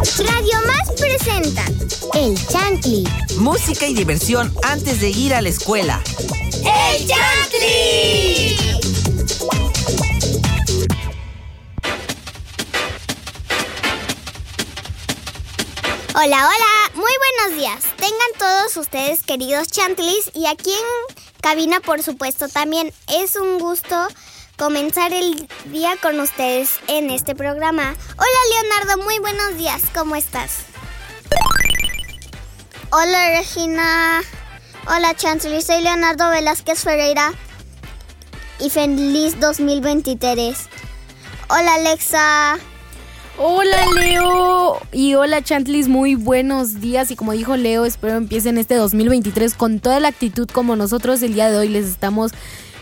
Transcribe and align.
Radio 0.00 0.56
Más 0.66 0.92
presenta 0.98 1.62
El 2.14 2.34
Chantli. 2.46 3.04
Música 3.36 3.86
y 3.86 3.92
diversión 3.92 4.50
antes 4.62 4.98
de 5.02 5.10
ir 5.10 5.34
a 5.34 5.42
la 5.42 5.50
escuela. 5.50 6.02
¡El 6.64 7.06
Chantli! 7.06 8.56
Hola, 16.14 16.48
hola, 16.48 16.90
muy 16.94 17.12
buenos 17.18 17.60
días. 17.60 17.84
Tengan 17.98 18.18
todos 18.38 18.78
ustedes 18.78 19.22
queridos 19.22 19.68
Chantlis 19.68 20.30
y 20.32 20.46
aquí 20.46 20.70
en 20.70 21.16
cabina 21.42 21.80
por 21.80 22.02
supuesto 22.02 22.48
también. 22.48 22.90
Es 23.08 23.36
un 23.36 23.58
gusto 23.58 24.08
comenzar 24.60 25.10
el 25.14 25.48
día 25.72 25.92
con 26.02 26.20
ustedes 26.20 26.80
en 26.86 27.08
este 27.08 27.34
programa. 27.34 27.94
Hola 28.18 28.38
Leonardo, 28.52 29.02
muy 29.02 29.18
buenos 29.18 29.56
días, 29.56 29.80
¿cómo 29.94 30.16
estás? 30.16 30.58
Hola 32.90 33.38
Regina, 33.38 34.20
hola 34.86 35.14
Chantley, 35.16 35.62
soy 35.62 35.80
Leonardo 35.80 36.28
Velázquez 36.28 36.84
Ferreira 36.84 37.32
y 38.58 38.68
feliz 38.68 39.40
2023. 39.40 40.58
Hola 41.48 41.74
Alexa. 41.76 42.58
Hola 43.38 43.86
Leo 43.98 44.78
y 44.92 45.14
hola 45.14 45.42
Chantlis, 45.42 45.88
muy 45.88 46.16
buenos 46.16 46.82
días 46.82 47.10
y 47.10 47.16
como 47.16 47.32
dijo 47.32 47.56
Leo, 47.56 47.86
espero 47.86 48.16
empiecen 48.16 48.58
este 48.58 48.74
2023 48.74 49.54
con 49.54 49.80
toda 49.80 50.00
la 50.00 50.08
actitud 50.08 50.46
como 50.52 50.76
nosotros 50.76 51.22
el 51.22 51.32
día 51.32 51.50
de 51.50 51.56
hoy 51.56 51.68
les 51.68 51.86
estamos 51.86 52.32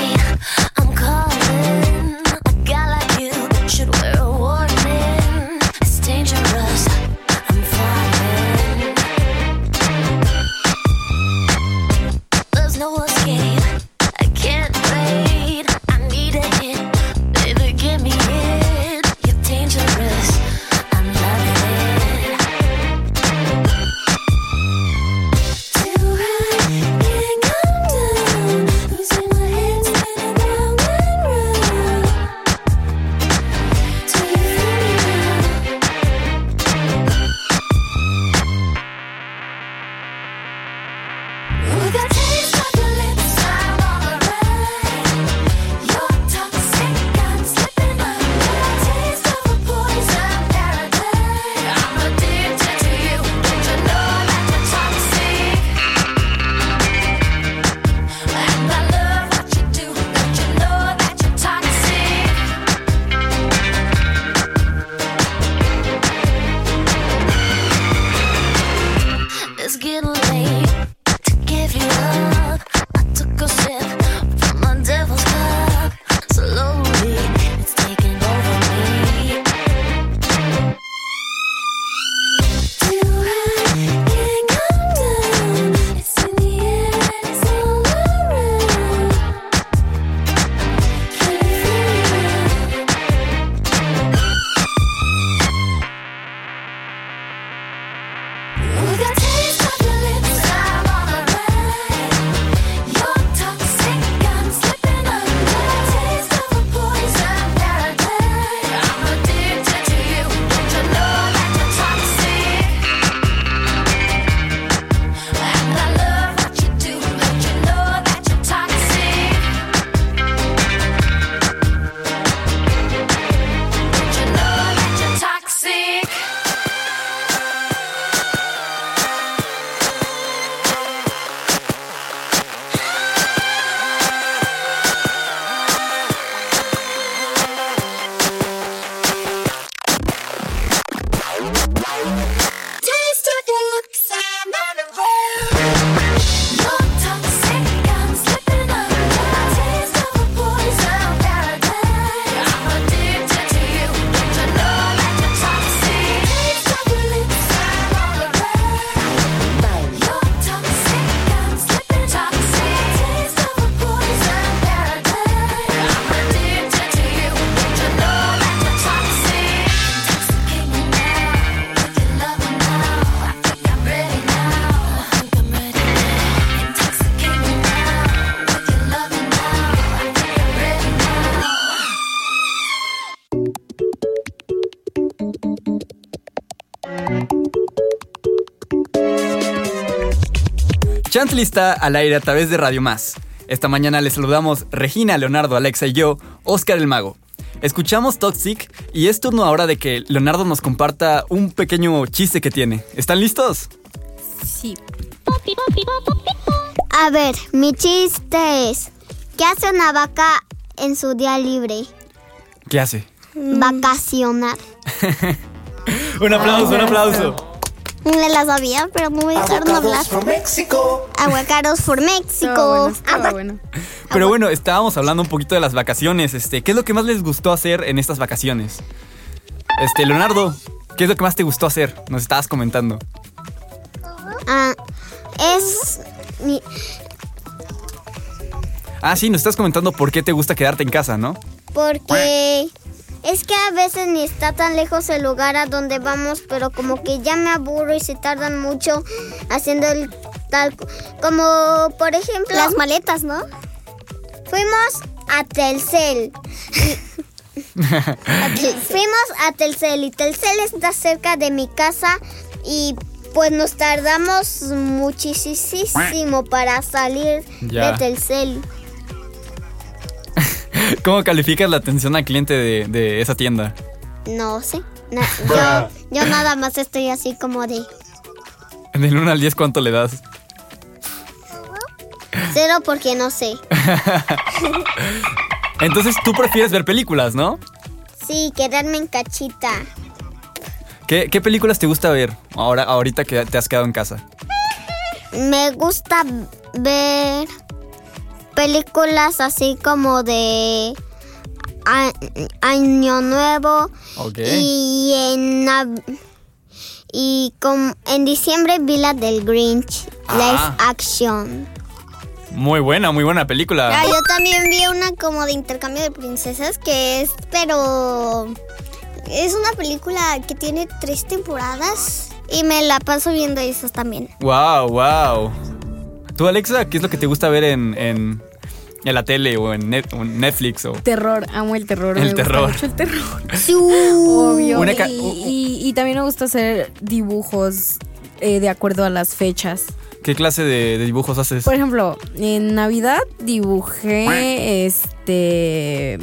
Está 191.39 191.73
al 191.73 191.97
aire 191.97 192.17
a 192.17 192.21
través 192.21 192.51
de 192.51 192.57
Radio 192.57 192.83
Más. 192.83 193.15
Esta 193.47 193.69
mañana 193.69 194.01
les 194.01 194.15
saludamos 194.15 194.67
Regina, 194.71 195.17
Leonardo, 195.17 195.57
Alexa 195.57 195.87
y 195.87 195.93
yo, 195.93 196.19
Oscar 196.45 196.77
el 196.77 196.87
Mago. 196.87 197.17
Escuchamos 197.63 198.19
Toxic 198.19 198.71
y 198.93 199.07
es 199.09 199.21
turno 199.21 199.45
ahora 199.45 199.67
de 199.67 199.79
que 199.79 200.05
Leonardo 200.09 200.45
nos 200.45 200.61
comparta 200.61 201.25
un 201.29 201.51
pequeño 201.53 202.05
chiste 202.07 202.41
que 202.41 202.51
tiene. 202.51 202.85
¿Están 202.95 203.21
listos? 203.21 203.71
Sí. 204.45 204.77
A 206.91 207.11
ver, 207.11 207.35
mi 207.53 207.73
chiste 207.73 208.71
es, 208.71 208.91
¿qué 209.39 209.45
hace 209.45 209.71
una 209.71 209.93
vaca 209.93 210.45
en 210.77 210.95
su 210.95 211.15
día 211.15 211.39
libre? 211.39 211.87
¿Qué 212.69 212.81
hace? 212.81 213.07
Vacacionar. 213.35 214.59
Un 216.21 216.35
aplauso, 216.35 216.75
un 216.75 216.81
aplauso. 216.83 217.50
Me 218.05 218.29
la 218.31 218.45
sabía, 218.47 218.89
pero 218.93 219.11
no 219.11 219.27
me 219.27 219.35
dejaron 219.35 219.69
hablar. 219.69 220.05
Aguacaros 221.19 221.81
for 221.81 222.01
México. 222.01 222.89
Estaba 222.89 223.31
bueno, 223.31 223.33
bueno. 223.33 223.59
Pero 224.09 224.29
bueno, 224.29 224.49
estábamos 224.49 224.97
hablando 224.97 225.23
un 225.23 225.29
poquito 225.29 225.55
de 225.55 225.61
las 225.61 225.75
vacaciones. 225.75 226.35
Este, 226.35 226.63
¿qué 226.63 226.73
es 226.73 226.77
lo 226.77 226.85
que 226.85 226.95
más 226.95 227.05
les 227.05 227.23
gustó 227.23 227.53
hacer 227.53 227.85
en 227.85 227.99
estas 227.99 228.19
vacaciones? 228.19 228.79
Este, 229.81 230.07
Leonardo, 230.07 230.55
¿qué 230.97 231.05
es 231.05 231.11
lo 231.11 231.17
que 231.17 231.23
más 231.23 231.37
te 231.37 231.43
gustó 231.43 231.67
hacer? 231.67 231.95
Nos 232.09 232.23
estabas 232.23 232.49
comentando. 232.49 232.99
Ah, 234.47 234.75
es 235.57 236.01
mi, 236.43 236.63
Ah, 239.03 239.17
sí, 239.17 239.31
nos 239.31 239.41
estás 239.41 239.57
comentando 239.57 239.93
por 239.93 240.13
qué 240.13 240.23
te 240.23 240.33
gusta 240.33 240.55
quedarte 240.55 240.83
en 240.83 240.91
casa, 240.91 241.17
¿no? 241.17 241.39
porque 241.73 242.69
es 243.23 243.45
que 243.45 243.55
a 243.55 243.71
veces 243.73 244.09
ni 244.09 244.23
está 244.23 244.53
tan 244.53 244.77
lejos 244.77 245.09
el 245.11 245.23
lugar 245.23 245.57
a 245.57 245.67
donde 245.67 245.99
vamos, 245.99 246.43
pero 246.49 246.71
como 246.71 247.03
que 247.03 247.21
ya 247.21 247.37
me 247.37 247.51
aburro 247.51 247.95
y 247.95 248.01
se 248.01 248.15
tardan 248.15 248.61
mucho 248.61 249.05
haciendo 249.51 249.87
el 249.89 250.11
tal 250.51 250.75
como 251.23 251.89
por 251.99 252.15
ejemplo 252.15 252.57
las 252.57 252.75
maletas, 252.77 253.23
¿no? 253.23 253.41
Fuimos 254.49 255.03
a 255.29 255.45
Telcel. 255.45 256.33
Fuimos 258.89 259.27
a 259.47 259.53
Telcel 259.53 260.05
y 260.05 260.11
Telcel 260.11 260.59
está 260.61 260.93
cerca 260.93 261.37
de 261.37 261.51
mi 261.51 261.69
casa 261.69 262.19
y 262.65 262.95
pues 263.35 263.53
nos 263.53 263.77
tardamos 263.77 264.63
muchísimo 264.63 266.45
para 266.45 266.83
salir 266.83 267.45
Ya. 267.61 267.93
de 267.93 267.99
Telcel. 267.99 268.61
¿Cómo 271.05 271.23
calificas 271.25 271.69
la 271.71 271.79
atención 271.79 272.17
al 272.17 272.25
cliente 272.25 272.55
de, 272.55 272.87
de 272.89 273.21
esa 273.21 273.35
tienda? 273.35 273.75
No 274.27 274.61
sé. 274.63 274.83
Na- 275.11 275.27
yo, 276.11 276.23
yo 276.23 276.27
nada 276.27 276.57
más 276.57 276.79
estoy 276.79 277.11
así 277.11 277.37
como 277.41 277.67
de 277.67 277.81
Del 278.95 279.17
1 279.17 279.31
al 279.31 279.41
10, 279.41 279.55
¿cuánto 279.55 279.81
le 279.81 279.91
das? 279.91 280.23
cero 282.53 282.79
porque 282.85 283.15
no 283.15 283.31
sé. 283.31 283.53
Entonces 285.81 286.17
tú 286.25 286.33
prefieres 286.33 286.73
ver 286.73 286.85
películas, 286.85 287.35
¿no? 287.35 287.59
Sí, 288.27 288.53
quedarme 288.57 288.99
en 288.99 289.07
cachita. 289.07 289.71
¿Qué, 291.07 291.29
qué 291.31 291.41
películas 291.41 291.79
te 291.79 291.87
gusta 291.87 292.11
ver 292.11 292.33
ahora, 292.57 292.83
ahorita 292.85 293.25
que 293.25 293.45
te 293.47 293.59
has 293.59 293.69
quedado 293.69 293.87
en 293.87 293.93
casa? 293.93 294.25
Me 295.33 295.71
gusta 295.73 296.25
ver 296.75 297.49
películas 298.65 299.41
así 299.41 299.79
como 299.83 300.23
de 300.23 300.93
a- 301.87 302.13
Año 302.61 303.23
Nuevo 303.23 303.91
Ok. 304.19 304.39
y 304.39 305.15
en 305.33 305.67
y 307.11 307.55
com- 307.59 307.95
en 308.07 308.25
diciembre 308.27 308.77
vi 308.81 308.99
la 308.99 309.15
del 309.15 309.45
Grinch, 309.47 310.07
Ah. 310.29 310.35
live 310.37 310.75
action. 310.91 311.67
Muy 312.51 312.81
buena, 312.81 313.13
muy 313.13 313.25
buena 313.25 313.47
película. 313.47 313.89
Ah, 313.99 314.05
yo 314.07 314.21
también 314.29 314.69
vi 314.69 314.87
una 314.89 315.13
como 315.19 315.47
de 315.47 315.53
intercambio 315.53 316.03
de 316.03 316.11
princesas 316.11 316.77
que 316.77 317.23
es, 317.23 317.31
pero 317.51 318.47
es 319.31 319.55
una 319.55 319.73
película 319.75 320.21
que 320.47 320.55
tiene 320.55 320.87
tres 321.01 321.25
temporadas 321.27 322.29
y 322.53 322.63
me 322.65 322.83
la 322.83 322.99
paso 323.01 323.33
viendo 323.33 323.63
esas 323.63 323.91
también. 323.93 324.29
Wow, 324.41 324.89
wow. 324.91 325.51
¿Tú, 326.37 326.47
Alexa, 326.47 326.85
qué 326.91 326.99
es 326.99 327.03
lo 327.03 327.09
que 327.11 327.17
te 327.17 327.27
gusta 327.27 327.49
ver 327.49 327.65
en, 327.65 327.95
en, 327.99 328.43
en 329.05 329.15
la 329.15 329.25
tele 329.25 329.57
o 329.57 329.73
en, 329.73 329.91
Net- 329.91 330.13
Netflix? 330.13 330.85
O... 330.85 330.93
Terror, 330.93 331.47
amo 331.53 331.75
el 331.77 331.87
terror. 331.87 332.17
El 332.19 332.23
me 332.25 332.31
gusta 332.31 332.43
terror. 332.45 332.71
mucho 332.73 332.87
el 332.87 332.93
terror. 332.95 333.43
Uh, 333.71 334.55
Obvio. 334.55 334.81
Una 334.81 334.95
ca- 334.95 335.09
y, 335.09 335.15
y- 335.15 335.89
y 335.89 335.93
también 335.93 336.19
me 336.19 336.25
gusta 336.25 336.45
hacer 336.47 336.93
dibujos 337.01 337.97
eh, 338.41 338.61
de 338.61 338.69
acuerdo 338.69 339.05
a 339.05 339.11
las 339.11 339.35
fechas. 339.35 339.85
¿Qué 340.23 340.35
clase 340.35 340.63
de, 340.63 340.99
de 340.99 341.05
dibujos 341.07 341.39
haces? 341.39 341.65
Por 341.65 341.75
ejemplo, 341.75 342.19
en 342.37 342.75
Navidad 342.75 343.21
dibujé 343.41 344.85
este 344.87 346.19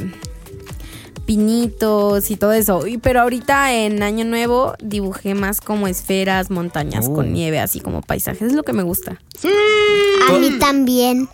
pinitos 1.26 2.30
y 2.30 2.36
todo 2.36 2.52
eso. 2.52 2.86
Y- 2.86 2.98
Pero 2.98 3.20
ahorita 3.20 3.74
en 3.74 4.02
Año 4.02 4.24
Nuevo 4.24 4.74
dibujé 4.82 5.34
más 5.34 5.60
como 5.60 5.86
esferas, 5.88 6.50
montañas 6.50 7.06
Uh. 7.08 7.14
con 7.14 7.32
nieve, 7.32 7.58
así 7.60 7.80
como 7.80 8.00
paisajes. 8.02 8.40
Es 8.42 8.52
lo 8.54 8.62
que 8.62 8.72
me 8.72 8.82
gusta. 8.82 9.20
A 10.30 10.32
mí 10.38 10.58
también. 10.58 11.28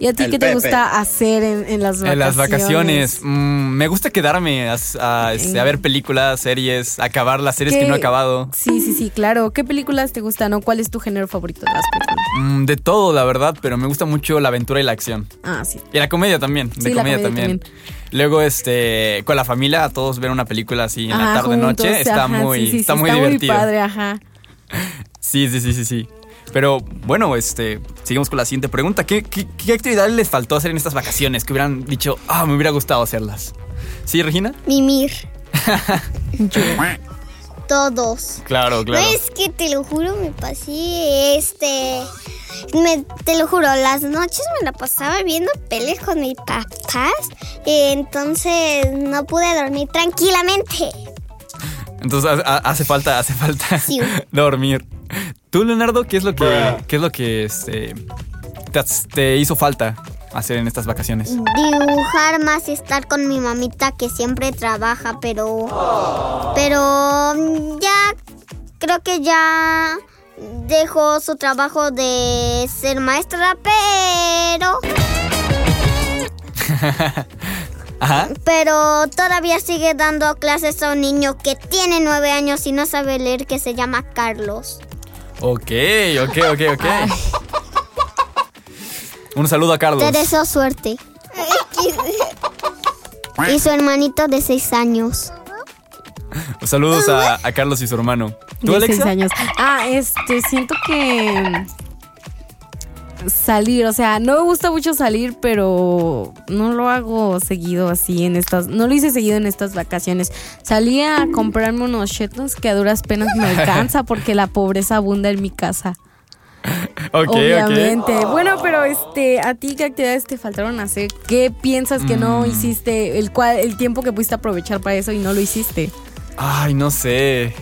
¿Y 0.00 0.06
a 0.06 0.14
ti 0.14 0.22
El 0.24 0.30
qué 0.30 0.38
te 0.38 0.46
Pepe. 0.46 0.54
gusta 0.54 0.98
hacer 0.98 1.42
en, 1.42 1.66
en 1.68 1.82
las 1.82 2.00
vacaciones? 2.00 2.12
En 2.14 2.18
las 2.18 2.36
vacaciones. 2.36 3.18
mm, 3.22 3.68
me 3.68 3.86
gusta 3.86 4.08
quedarme 4.08 4.70
a, 4.70 4.76
a, 4.98 5.34
este, 5.34 5.60
a 5.60 5.64
ver 5.64 5.78
películas, 5.80 6.40
series, 6.40 6.98
acabar 6.98 7.40
las 7.40 7.56
series 7.56 7.76
que 7.76 7.84
no 7.86 7.94
he 7.94 7.98
acabado. 7.98 8.48
Sí, 8.56 8.80
sí, 8.80 8.94
sí, 8.94 9.10
claro. 9.14 9.52
¿Qué 9.52 9.62
películas 9.62 10.12
te 10.12 10.22
gustan 10.22 10.54
o 10.54 10.62
cuál 10.62 10.80
es 10.80 10.90
tu 10.90 11.00
género 11.00 11.28
favorito 11.28 11.60
de 11.60 11.66
las 11.72 11.84
películas? 11.92 12.24
Mm, 12.38 12.64
de 12.64 12.76
todo, 12.78 13.12
la 13.12 13.24
verdad, 13.24 13.54
pero 13.60 13.76
me 13.76 13.86
gusta 13.86 14.06
mucho 14.06 14.40
la 14.40 14.48
aventura 14.48 14.80
y 14.80 14.84
la 14.84 14.92
acción. 14.92 15.28
Ah, 15.42 15.64
sí. 15.66 15.78
Y 15.92 15.98
la 15.98 16.08
comedia 16.08 16.38
también, 16.38 16.70
de 16.70 16.74
Sí, 16.80 16.88
la 16.94 17.02
comedia, 17.02 17.18
comedia 17.18 17.22
también. 17.22 17.58
también. 17.60 17.78
Luego, 18.12 18.40
este, 18.40 19.22
con 19.26 19.36
la 19.36 19.44
familia, 19.44 19.84
a 19.84 19.90
todos 19.90 20.18
ver 20.18 20.30
una 20.30 20.46
película 20.46 20.84
así 20.84 21.04
en 21.04 21.10
la 21.10 21.24
Ajá, 21.32 21.34
tarde 21.42 21.56
juntos, 21.56 21.84
noche, 21.86 22.00
está 22.00 22.24
ajá, 22.24 22.28
muy, 22.42 22.58
sí, 22.58 22.64
sí, 22.64 22.70
sí, 22.72 22.78
está 22.78 22.94
muy 22.94 23.10
divertido. 23.10 23.54
padre, 23.54 23.80
ajá. 23.80 24.18
Sí, 25.20 25.48
sí, 25.50 25.60
sí, 25.60 25.74
sí, 25.74 25.84
sí. 25.84 26.08
Pero 26.52 26.78
bueno, 27.06 27.36
este, 27.36 27.80
sigamos 28.02 28.28
con 28.28 28.36
la 28.38 28.44
siguiente 28.44 28.68
pregunta. 28.68 29.04
¿Qué, 29.04 29.22
qué, 29.22 29.46
qué 29.56 29.72
actividades 29.72 30.12
les 30.12 30.28
faltó 30.28 30.56
hacer 30.56 30.70
en 30.72 30.76
estas 30.76 30.94
vacaciones 30.94 31.44
que 31.44 31.52
hubieran 31.52 31.84
dicho, 31.84 32.18
ah, 32.28 32.44
me 32.46 32.54
hubiera 32.54 32.70
gustado 32.70 33.02
hacerlas? 33.02 33.52
¿Sí, 34.04 34.22
Regina? 34.22 34.54
Mimir. 34.66 35.12
Todos. 37.68 38.42
Claro, 38.44 38.84
claro. 38.84 39.06
No 39.06 39.14
es 39.14 39.30
que 39.30 39.48
te 39.48 39.70
lo 39.72 39.84
juro, 39.84 40.16
me 40.16 40.30
pasé 40.32 41.36
este. 41.36 42.02
Me, 42.74 43.04
te 43.24 43.38
lo 43.38 43.46
juro, 43.46 43.62
las 43.62 44.02
noches 44.02 44.42
me 44.58 44.64
la 44.64 44.72
pasaba 44.72 45.22
viendo 45.22 45.50
pelis 45.68 46.00
con 46.00 46.20
mis 46.20 46.34
papás. 46.34 47.12
Y 47.64 47.92
entonces 47.92 48.86
no 48.92 49.24
pude 49.24 49.54
dormir 49.54 49.88
tranquilamente. 49.92 50.90
Entonces 52.02 52.28
ha- 52.28 52.54
ha- 52.56 52.58
hace 52.58 52.84
falta, 52.84 53.20
hace 53.20 53.34
falta 53.34 53.78
Sí. 53.78 54.00
dormir. 54.32 54.84
Tú, 55.50 55.64
Leonardo, 55.64 56.04
¿qué 56.04 56.16
es 56.16 56.24
lo 56.24 56.34
que, 56.34 56.76
qué 56.86 56.96
es 56.96 57.02
lo 57.02 57.10
que 57.10 57.44
este, 57.44 57.94
te, 58.72 58.84
te 59.12 59.36
hizo 59.36 59.56
falta 59.56 59.96
hacer 60.32 60.58
en 60.58 60.66
estas 60.66 60.86
vacaciones? 60.86 61.30
Dibujar 61.30 62.42
más 62.42 62.68
y 62.68 62.72
estar 62.72 63.06
con 63.08 63.26
mi 63.26 63.40
mamita 63.40 63.92
que 63.92 64.08
siempre 64.08 64.52
trabaja, 64.52 65.18
pero. 65.20 66.52
Pero 66.54 67.78
ya. 67.80 68.14
Creo 68.78 69.00
que 69.02 69.20
ya 69.20 69.98
dejó 70.66 71.20
su 71.20 71.36
trabajo 71.36 71.90
de 71.90 72.68
ser 72.74 73.00
maestra, 73.00 73.56
pero. 73.62 74.78
Ajá. 78.00 78.28
Pero 78.44 79.06
todavía 79.08 79.60
sigue 79.60 79.92
dando 79.92 80.36
clases 80.36 80.82
a 80.82 80.92
un 80.92 81.02
niño 81.02 81.36
que 81.36 81.56
tiene 81.56 82.00
nueve 82.00 82.30
años 82.30 82.66
y 82.66 82.72
no 82.72 82.86
sabe 82.86 83.18
leer, 83.18 83.46
que 83.46 83.58
se 83.58 83.74
llama 83.74 84.02
Carlos. 84.14 84.80
Ok, 85.40 85.72
ok, 86.22 86.38
ok, 86.52 86.60
ok. 86.74 86.84
Un 89.36 89.48
saludo 89.48 89.72
a 89.72 89.78
Carlos. 89.78 90.02
Te 90.04 90.12
deseo 90.18 90.44
suerte. 90.44 90.96
y 93.48 93.58
su 93.58 93.70
hermanito 93.70 94.28
de 94.28 94.40
seis 94.42 94.72
años. 94.72 95.32
Saludos 96.64 97.08
a, 97.08 97.40
a 97.42 97.52
Carlos 97.52 97.80
y 97.80 97.86
su 97.86 97.94
hermano. 97.94 98.34
¿Tú, 98.60 98.72
16 98.72 99.00
Alexa? 99.00 99.08
años. 99.08 99.30
Ah, 99.56 99.86
este, 99.88 100.42
siento 100.42 100.74
que 100.86 101.64
salir, 103.26 103.86
o 103.86 103.92
sea, 103.92 104.18
no 104.18 104.36
me 104.36 104.42
gusta 104.42 104.70
mucho 104.70 104.94
salir, 104.94 105.36
pero 105.40 106.32
no 106.48 106.72
lo 106.72 106.88
hago 106.88 107.38
seguido 107.40 107.88
así 107.88 108.24
en 108.24 108.36
estas, 108.36 108.66
no 108.68 108.86
lo 108.86 108.94
hice 108.94 109.10
seguido 109.10 109.36
en 109.36 109.46
estas 109.46 109.74
vacaciones. 109.74 110.32
Salí 110.62 111.02
a 111.02 111.26
comprarme 111.32 111.84
unos 111.84 112.10
chetos 112.10 112.54
que 112.56 112.68
a 112.68 112.74
duras 112.74 113.02
penas 113.02 113.28
me 113.36 113.46
alcanza 113.46 114.02
porque 114.04 114.34
la 114.34 114.46
pobreza 114.46 114.96
abunda 114.96 115.30
en 115.30 115.42
mi 115.42 115.50
casa. 115.50 115.94
Ok, 117.12 117.28
ok. 117.28 117.36
Obviamente. 117.36 118.26
Bueno, 118.26 118.56
pero 118.62 118.84
este, 118.84 119.40
¿a 119.40 119.54
ti 119.54 119.74
qué 119.76 119.84
actividades 119.84 120.24
te 120.24 120.36
faltaron 120.36 120.78
hacer? 120.80 121.08
¿Qué 121.26 121.50
piensas 121.50 122.02
que 122.04 122.16
no 122.18 122.42
Mm. 122.42 122.50
hiciste? 122.50 123.18
El 123.18 123.32
cual, 123.32 123.58
el 123.58 123.76
tiempo 123.78 124.02
que 124.02 124.12
pudiste 124.12 124.34
aprovechar 124.34 124.80
para 124.80 124.96
eso 124.96 125.10
y 125.10 125.18
no 125.18 125.32
lo 125.32 125.40
hiciste. 125.40 125.90
Ay, 126.36 126.74
no 126.74 126.90
sé. 126.90 127.54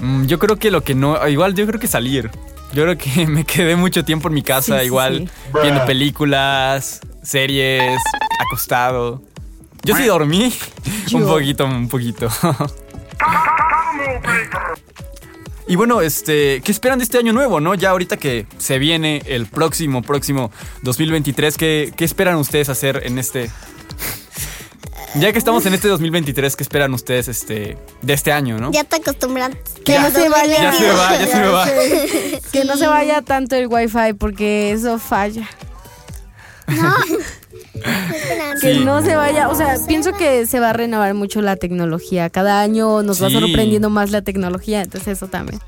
Mm, 0.00 0.24
yo 0.24 0.38
creo 0.38 0.56
que 0.56 0.70
lo 0.70 0.82
que 0.82 0.94
no. 0.94 1.26
Igual, 1.28 1.54
yo 1.54 1.66
creo 1.66 1.78
que 1.78 1.86
salir. 1.86 2.30
Yo 2.72 2.82
creo 2.84 2.98
que 2.98 3.26
me 3.28 3.44
quedé 3.44 3.76
mucho 3.76 4.04
tiempo 4.04 4.28
en 4.28 4.34
mi 4.34 4.42
casa, 4.42 4.80
Sí, 4.80 4.86
igual, 4.86 5.28
sí. 5.52 5.58
viendo 5.62 5.84
películas, 5.86 7.00
series, 7.22 8.00
acostado. 8.46 9.22
Yo 9.84 9.96
sí 9.96 10.04
dormí 10.04 10.52
un 11.14 11.24
poquito, 11.26 11.64
un 11.66 11.88
poquito. 11.88 12.28
Y 15.70 15.76
bueno, 15.76 16.00
este, 16.00 16.62
¿qué 16.64 16.72
esperan 16.72 16.96
de 16.98 17.04
este 17.04 17.18
año 17.18 17.34
nuevo, 17.34 17.60
no? 17.60 17.74
Ya 17.74 17.90
ahorita 17.90 18.16
que 18.16 18.46
se 18.56 18.78
viene 18.78 19.20
el 19.26 19.44
próximo, 19.44 20.00
próximo 20.00 20.50
2023, 20.82 21.58
¿qué, 21.58 21.92
qué 21.94 22.06
esperan 22.06 22.36
ustedes 22.36 22.70
hacer 22.70 23.02
en 23.04 23.18
este... 23.18 23.50
Ya 25.14 25.32
que 25.32 25.38
estamos 25.38 25.64
en 25.66 25.74
este 25.74 25.88
2023, 25.88 26.54
¿qué 26.54 26.62
esperan 26.62 26.92
ustedes 26.94 27.28
este, 27.28 27.78
de 28.02 28.12
este 28.12 28.30
año, 28.32 28.58
no? 28.58 28.70
Ya 28.72 28.84
te 28.84 28.96
acostumbras. 28.96 29.50
Que 29.84 29.98
no 29.98 30.10
se 30.10 30.28
vaya. 30.28 30.62
Ya 30.62 30.72
se 30.72 30.84
me 30.86 30.92
va, 30.92 31.18
ya 31.18 31.26
se 31.26 31.36
me 31.36 31.48
va. 31.48 31.66
Que 32.52 32.64
no 32.64 32.76
se 32.76 32.86
vaya 32.86 33.22
tanto 33.22 33.56
el 33.56 33.66
wifi 33.68 34.12
porque 34.18 34.72
eso 34.72 34.98
falla. 34.98 35.48
Que 38.60 38.74
Sí. 38.74 38.80
no 38.84 39.02
se 39.02 39.14
vaya, 39.14 39.48
o 39.48 39.54
sea, 39.54 39.76
pienso 39.86 40.12
que 40.12 40.46
se 40.46 40.58
va 40.58 40.70
a 40.70 40.72
renovar 40.72 41.14
mucho 41.14 41.40
la 41.40 41.54
tecnología. 41.56 42.28
Cada 42.28 42.60
año 42.60 43.02
nos 43.02 43.22
va 43.22 43.30
sorprendiendo 43.30 43.88
más 43.88 44.10
la 44.10 44.22
tecnología, 44.22 44.82
entonces 44.82 45.16
eso 45.18 45.28
también. 45.28 45.60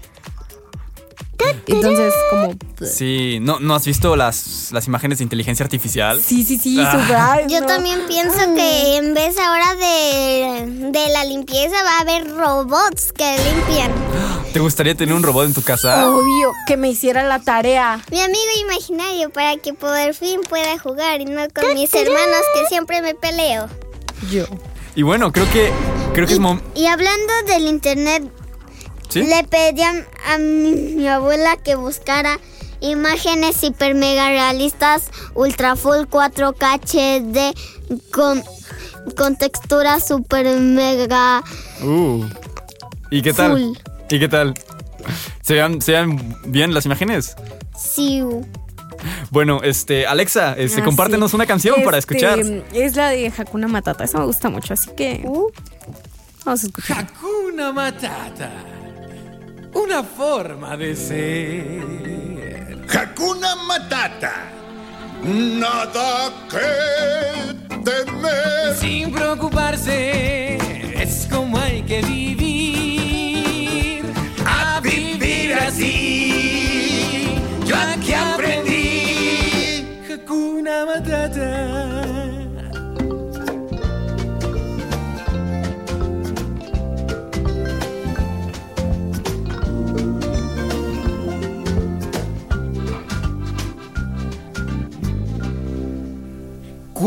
Entonces, 1.66 2.12
como... 2.30 2.54
Sí, 2.83 3.38
¿no, 3.40 3.61
¿no 3.61 3.75
has 3.75 3.85
visto 3.87 4.16
las, 4.16 4.71
las 4.73 4.87
imágenes 4.87 5.19
de 5.19 5.25
inteligencia 5.25 5.64
artificial? 5.64 6.21
Sí, 6.21 6.45
sí, 6.45 6.59
sí, 6.59 6.76
Ah. 6.80 7.38
Yo 7.49 7.61
no. 7.61 7.66
también 7.66 8.00
pienso 8.09 8.38
que 8.54 8.97
en 8.97 9.14
vez 9.14 9.37
ahora 9.38 9.75
de, 9.76 10.90
de 10.90 11.09
la 11.12 11.25
limpieza 11.25 11.76
va 11.85 11.99
a 11.99 12.00
haber 12.00 12.28
robots 12.35 13.12
que 13.12 13.37
limpian. 13.38 13.92
¿Te 14.52 14.59
gustaría 14.61 14.95
tener 14.95 15.14
un 15.14 15.23
robot 15.23 15.47
en 15.47 15.54
tu 15.54 15.62
casa? 15.62 16.09
Obvio, 16.09 16.52
que 16.66 16.76
me 16.76 16.88
hiciera 16.90 17.23
la 17.23 17.38
tarea. 17.40 18.02
Mi 18.11 18.21
amigo 18.21 18.40
imaginario 18.62 19.30
para 19.30 19.57
que 19.59 19.75
por 19.75 20.12
fin 20.14 20.40
pueda 20.49 20.78
jugar 20.78 21.21
y 21.21 21.25
no 21.26 21.42
con 21.54 21.75
mis 21.75 21.95
hermanos 21.95 22.40
que 22.54 22.66
siempre 22.66 23.00
me 23.02 23.14
peleo. 23.14 23.69
Yo. 24.30 24.45
Y 24.97 25.02
bueno, 25.02 25.30
creo 25.30 25.49
que 25.52 25.71
creo 26.14 26.26
que 26.26 26.33
es 26.33 26.40
mom- 26.40 26.61
Y 26.75 26.87
hablando 26.87 27.33
del 27.47 27.66
internet, 27.69 28.25
¿Sí? 29.11 29.23
le 29.23 29.45
pedí 29.45 29.83
a, 29.83 29.93
a 30.33 30.38
mi, 30.38 30.73
mi 30.73 31.09
abuela 31.09 31.57
que 31.57 31.75
buscara 31.75 32.38
imágenes 32.81 33.62
hiper 33.62 33.95
mega 33.95 34.29
realistas, 34.31 35.11
ultra 35.35 35.76
full 35.76 36.07
4K 36.09 36.81
HD 36.81 37.55
con, 38.12 38.43
con 39.17 39.37
textura 39.37 40.00
super 40.00 40.47
mega 40.59 41.43
Uh. 41.83 42.25
¿Y 43.11 43.23
qué 43.23 43.33
tal? 43.35 43.52
Full. 43.52 43.76
¿Y 44.11 44.19
qué 44.19 44.29
tal? 44.29 44.55
¿Se 45.43 45.55
vean, 45.55 45.81
se 45.83 45.93
vean 45.93 46.37
bien 46.47 46.73
las 46.75 46.87
imágenes? 46.87 47.35
siu. 47.76 48.47
Bueno, 49.31 49.61
este, 49.62 50.07
Alexa, 50.07 50.52
este, 50.59 50.83
Ah, 50.83 50.85
compártenos 50.85 51.31
sí. 51.31 51.37
una 51.37 51.47
canción 51.47 51.76
para 51.83 51.97
Este, 51.99 52.14
escuchar. 52.19 52.38
Es 52.75 52.97
la 52.97 53.09
de 53.09 53.33
Hakuna 53.37 53.67
Matata, 53.67 54.05
esa 54.05 54.19
me 54.19 54.26
gusta 54.26 54.50
mucho, 54.50 54.75
así 54.75 54.90
que 54.97 55.23
Uh. 55.25 55.47
vamos 56.45 56.62
a 56.62 56.67
escuchar. 56.67 57.07
Hakuna 57.17 57.73
Matata. 57.73 58.50
Una 59.73 60.03
forma 60.03 60.77
de 60.77 60.97
ser. 60.97 62.79
Hakuna 62.89 63.55
Matata. 63.69 64.33
Nada 65.23 66.33
que 66.50 67.55
temer. 67.85 68.75
Sin 68.77 69.12
preocuparse, 69.12 70.57
es 71.00 71.28
como 71.30 71.59
hay 71.59 71.83
que 71.83 72.02
vivir. 72.02 72.40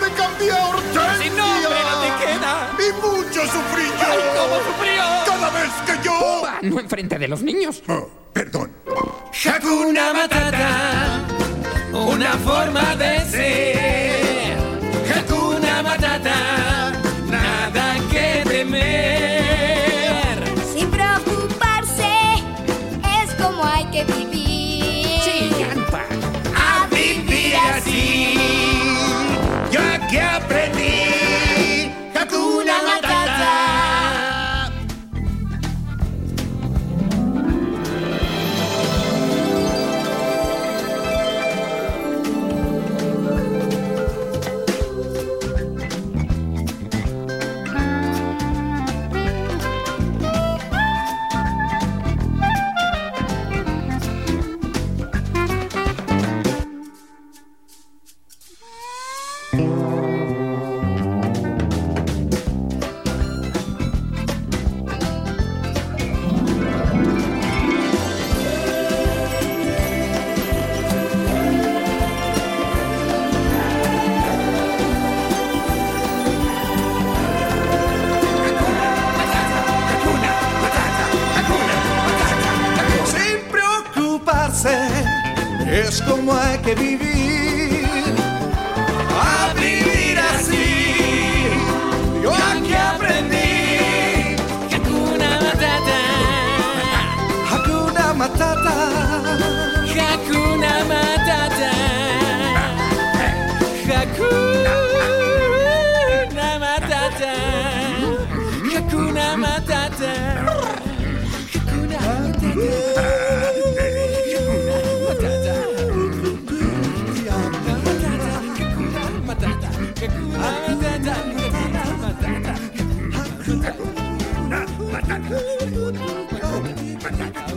Nombre 0.00 0.16
cambié 0.16 0.50
a 0.50 0.68
Hortensia. 0.68 1.22
Sin 1.22 1.36
nombre 1.36 1.78
no 1.90 2.00
te 2.00 2.24
queda. 2.24 2.70
Y 2.78 2.92
mucho 3.02 3.40
sufrí 3.42 3.84
yo. 3.84 4.06
¡Ay, 4.08 4.18
cómo 4.34 4.56
sufrió! 4.64 5.02
Cada 5.26 5.50
vez 5.50 5.70
que 5.86 5.94
yo... 6.04 6.42
No 6.62 6.80
enfrente 6.80 7.18
de 7.18 7.28
los 7.28 7.42
niños. 7.42 7.82
Oh, 7.88 8.08
perdón. 8.32 8.72
Hakuna 9.44 10.12
Matata, 10.14 11.20
una 11.92 12.32
forma 12.38 12.96
de 12.96 13.20
ser. 13.26 13.99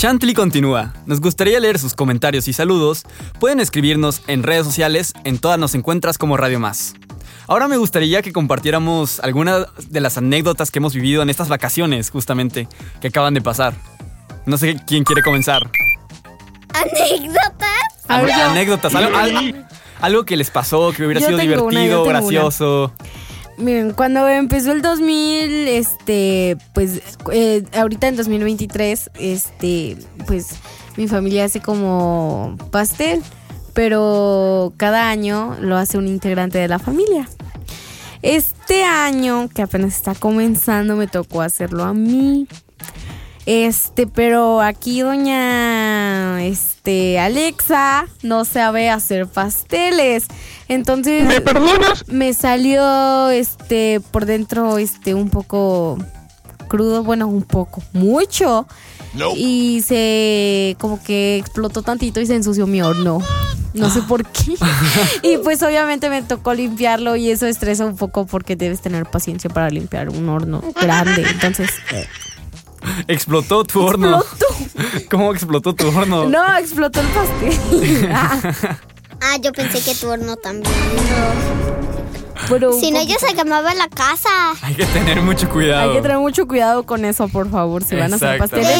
Chantley 0.00 0.32
continúa. 0.32 0.94
Nos 1.04 1.20
gustaría 1.20 1.60
leer 1.60 1.78
sus 1.78 1.92
comentarios 1.94 2.48
y 2.48 2.54
saludos. 2.54 3.02
Pueden 3.38 3.60
escribirnos 3.60 4.22
en 4.28 4.42
redes 4.42 4.64
sociales, 4.64 5.12
en 5.24 5.38
todas 5.38 5.58
nos 5.58 5.74
encuentras 5.74 6.16
como 6.16 6.38
Radio 6.38 6.58
Más. 6.58 6.94
Ahora 7.46 7.68
me 7.68 7.76
gustaría 7.76 8.22
que 8.22 8.32
compartiéramos 8.32 9.20
algunas 9.20 9.66
de 9.90 10.00
las 10.00 10.16
anécdotas 10.16 10.70
que 10.70 10.78
hemos 10.78 10.94
vivido 10.94 11.20
en 11.20 11.28
estas 11.28 11.50
vacaciones, 11.50 12.08
justamente, 12.08 12.66
que 13.02 13.08
acaban 13.08 13.34
de 13.34 13.42
pasar. 13.42 13.74
No 14.46 14.56
sé 14.56 14.76
quién 14.86 15.04
quiere 15.04 15.20
comenzar. 15.22 15.70
¿Anécdotas? 16.72 17.68
A 18.08 18.22
ver, 18.22 18.30
yo. 18.34 18.44
anécdotas, 18.52 18.94
algo, 18.94 19.14
al- 19.18 19.68
algo 20.00 20.24
que 20.24 20.38
les 20.38 20.50
pasó, 20.50 20.92
que 20.96 21.04
hubiera 21.04 21.20
Yo 21.20 21.26
sido 21.26 21.34
una, 21.36 21.42
divertido, 21.42 22.04
una. 22.04 22.20
Miren, 23.60 23.92
cuando 23.92 24.26
empezó 24.26 24.72
el 24.72 24.80
2000, 24.80 25.68
este, 25.68 26.56
pues, 26.72 27.02
eh, 27.30 27.62
ahorita 27.76 28.08
en 28.08 28.16
2023, 28.16 29.10
este, 29.18 29.98
pues, 30.26 30.48
mi 30.96 31.08
familia 31.08 31.44
hace 31.44 31.60
como 31.60 32.56
pastel, 32.70 33.22
pero 33.74 34.72
cada 34.78 35.10
año 35.10 35.56
lo 35.60 35.76
hace 35.76 35.98
un 35.98 36.08
integrante 36.08 36.58
de 36.58 36.68
la 36.68 36.78
familia. 36.78 37.28
Este 38.22 38.82
año, 38.84 39.48
que 39.48 39.62
apenas 39.62 39.94
está 39.94 40.14
comenzando, 40.14 40.96
me 40.96 41.06
tocó 41.06 41.42
hacerlo 41.42 41.84
a 41.84 41.92
mí. 41.92 42.46
Este, 43.46 44.06
pero 44.06 44.60
aquí 44.60 45.00
doña 45.00 46.44
este 46.44 47.18
Alexa 47.18 48.06
no 48.22 48.44
sabe 48.44 48.90
hacer 48.90 49.26
pasteles. 49.26 50.26
Entonces 50.70 51.24
¿Me 51.24 51.40
perdonas? 51.40 52.06
Me 52.08 52.32
salió 52.32 53.28
este 53.30 54.00
por 54.12 54.24
dentro 54.24 54.78
este 54.78 55.14
un 55.14 55.28
poco 55.28 55.98
crudo, 56.68 57.02
bueno, 57.02 57.26
un 57.26 57.42
poco, 57.42 57.82
mucho. 57.92 58.66
Y 59.36 59.82
se 59.84 60.76
como 60.78 61.02
que 61.02 61.36
explotó 61.36 61.82
tantito 61.82 62.20
y 62.20 62.26
se 62.26 62.36
ensució 62.36 62.68
mi 62.68 62.80
horno. 62.80 63.18
No 63.74 63.90
sé 63.90 64.02
por 64.02 64.24
qué. 64.26 64.54
y 65.22 65.38
pues 65.38 65.60
obviamente 65.64 66.08
me 66.08 66.22
tocó 66.22 66.54
limpiarlo 66.54 67.16
y 67.16 67.30
eso 67.30 67.46
estresa 67.46 67.84
un 67.84 67.96
poco 67.96 68.24
porque 68.26 68.54
debes 68.54 68.80
tener 68.80 69.06
paciencia 69.06 69.50
para 69.50 69.68
limpiar 69.70 70.08
un 70.08 70.28
horno 70.28 70.62
grande. 70.80 71.26
Entonces, 71.28 71.70
Explotó 73.08 73.64
tu 73.64 73.82
horno. 73.82 74.22
¿Cómo 75.10 75.32
explotó 75.32 75.74
tu 75.74 75.88
horno? 75.88 76.28
no, 76.28 76.56
explotó 76.56 77.00
el 77.00 77.06
pastel. 77.08 78.08
Ah, 79.20 79.36
yo 79.40 79.52
pensé 79.52 79.82
que 79.82 79.94
tu 79.94 80.08
horno 80.08 80.36
también. 80.36 80.72
Pero 82.48 82.72
Si 82.72 82.90
no, 82.90 83.00
ya 83.02 83.16
se 83.18 83.34
quemaba 83.34 83.74
la 83.74 83.86
casa. 83.88 84.28
Hay 84.62 84.74
que 84.74 84.86
tener 84.86 85.20
mucho 85.22 85.48
cuidado. 85.48 85.90
Hay 85.90 85.96
que 85.96 86.02
tener 86.02 86.18
mucho 86.18 86.48
cuidado 86.48 86.84
con 86.84 87.04
eso, 87.04 87.28
por 87.28 87.48
favor, 87.50 87.84
si 87.84 87.94
van 87.96 88.12
a 88.12 88.16
hacer 88.16 88.38
pasteles. 88.38 88.76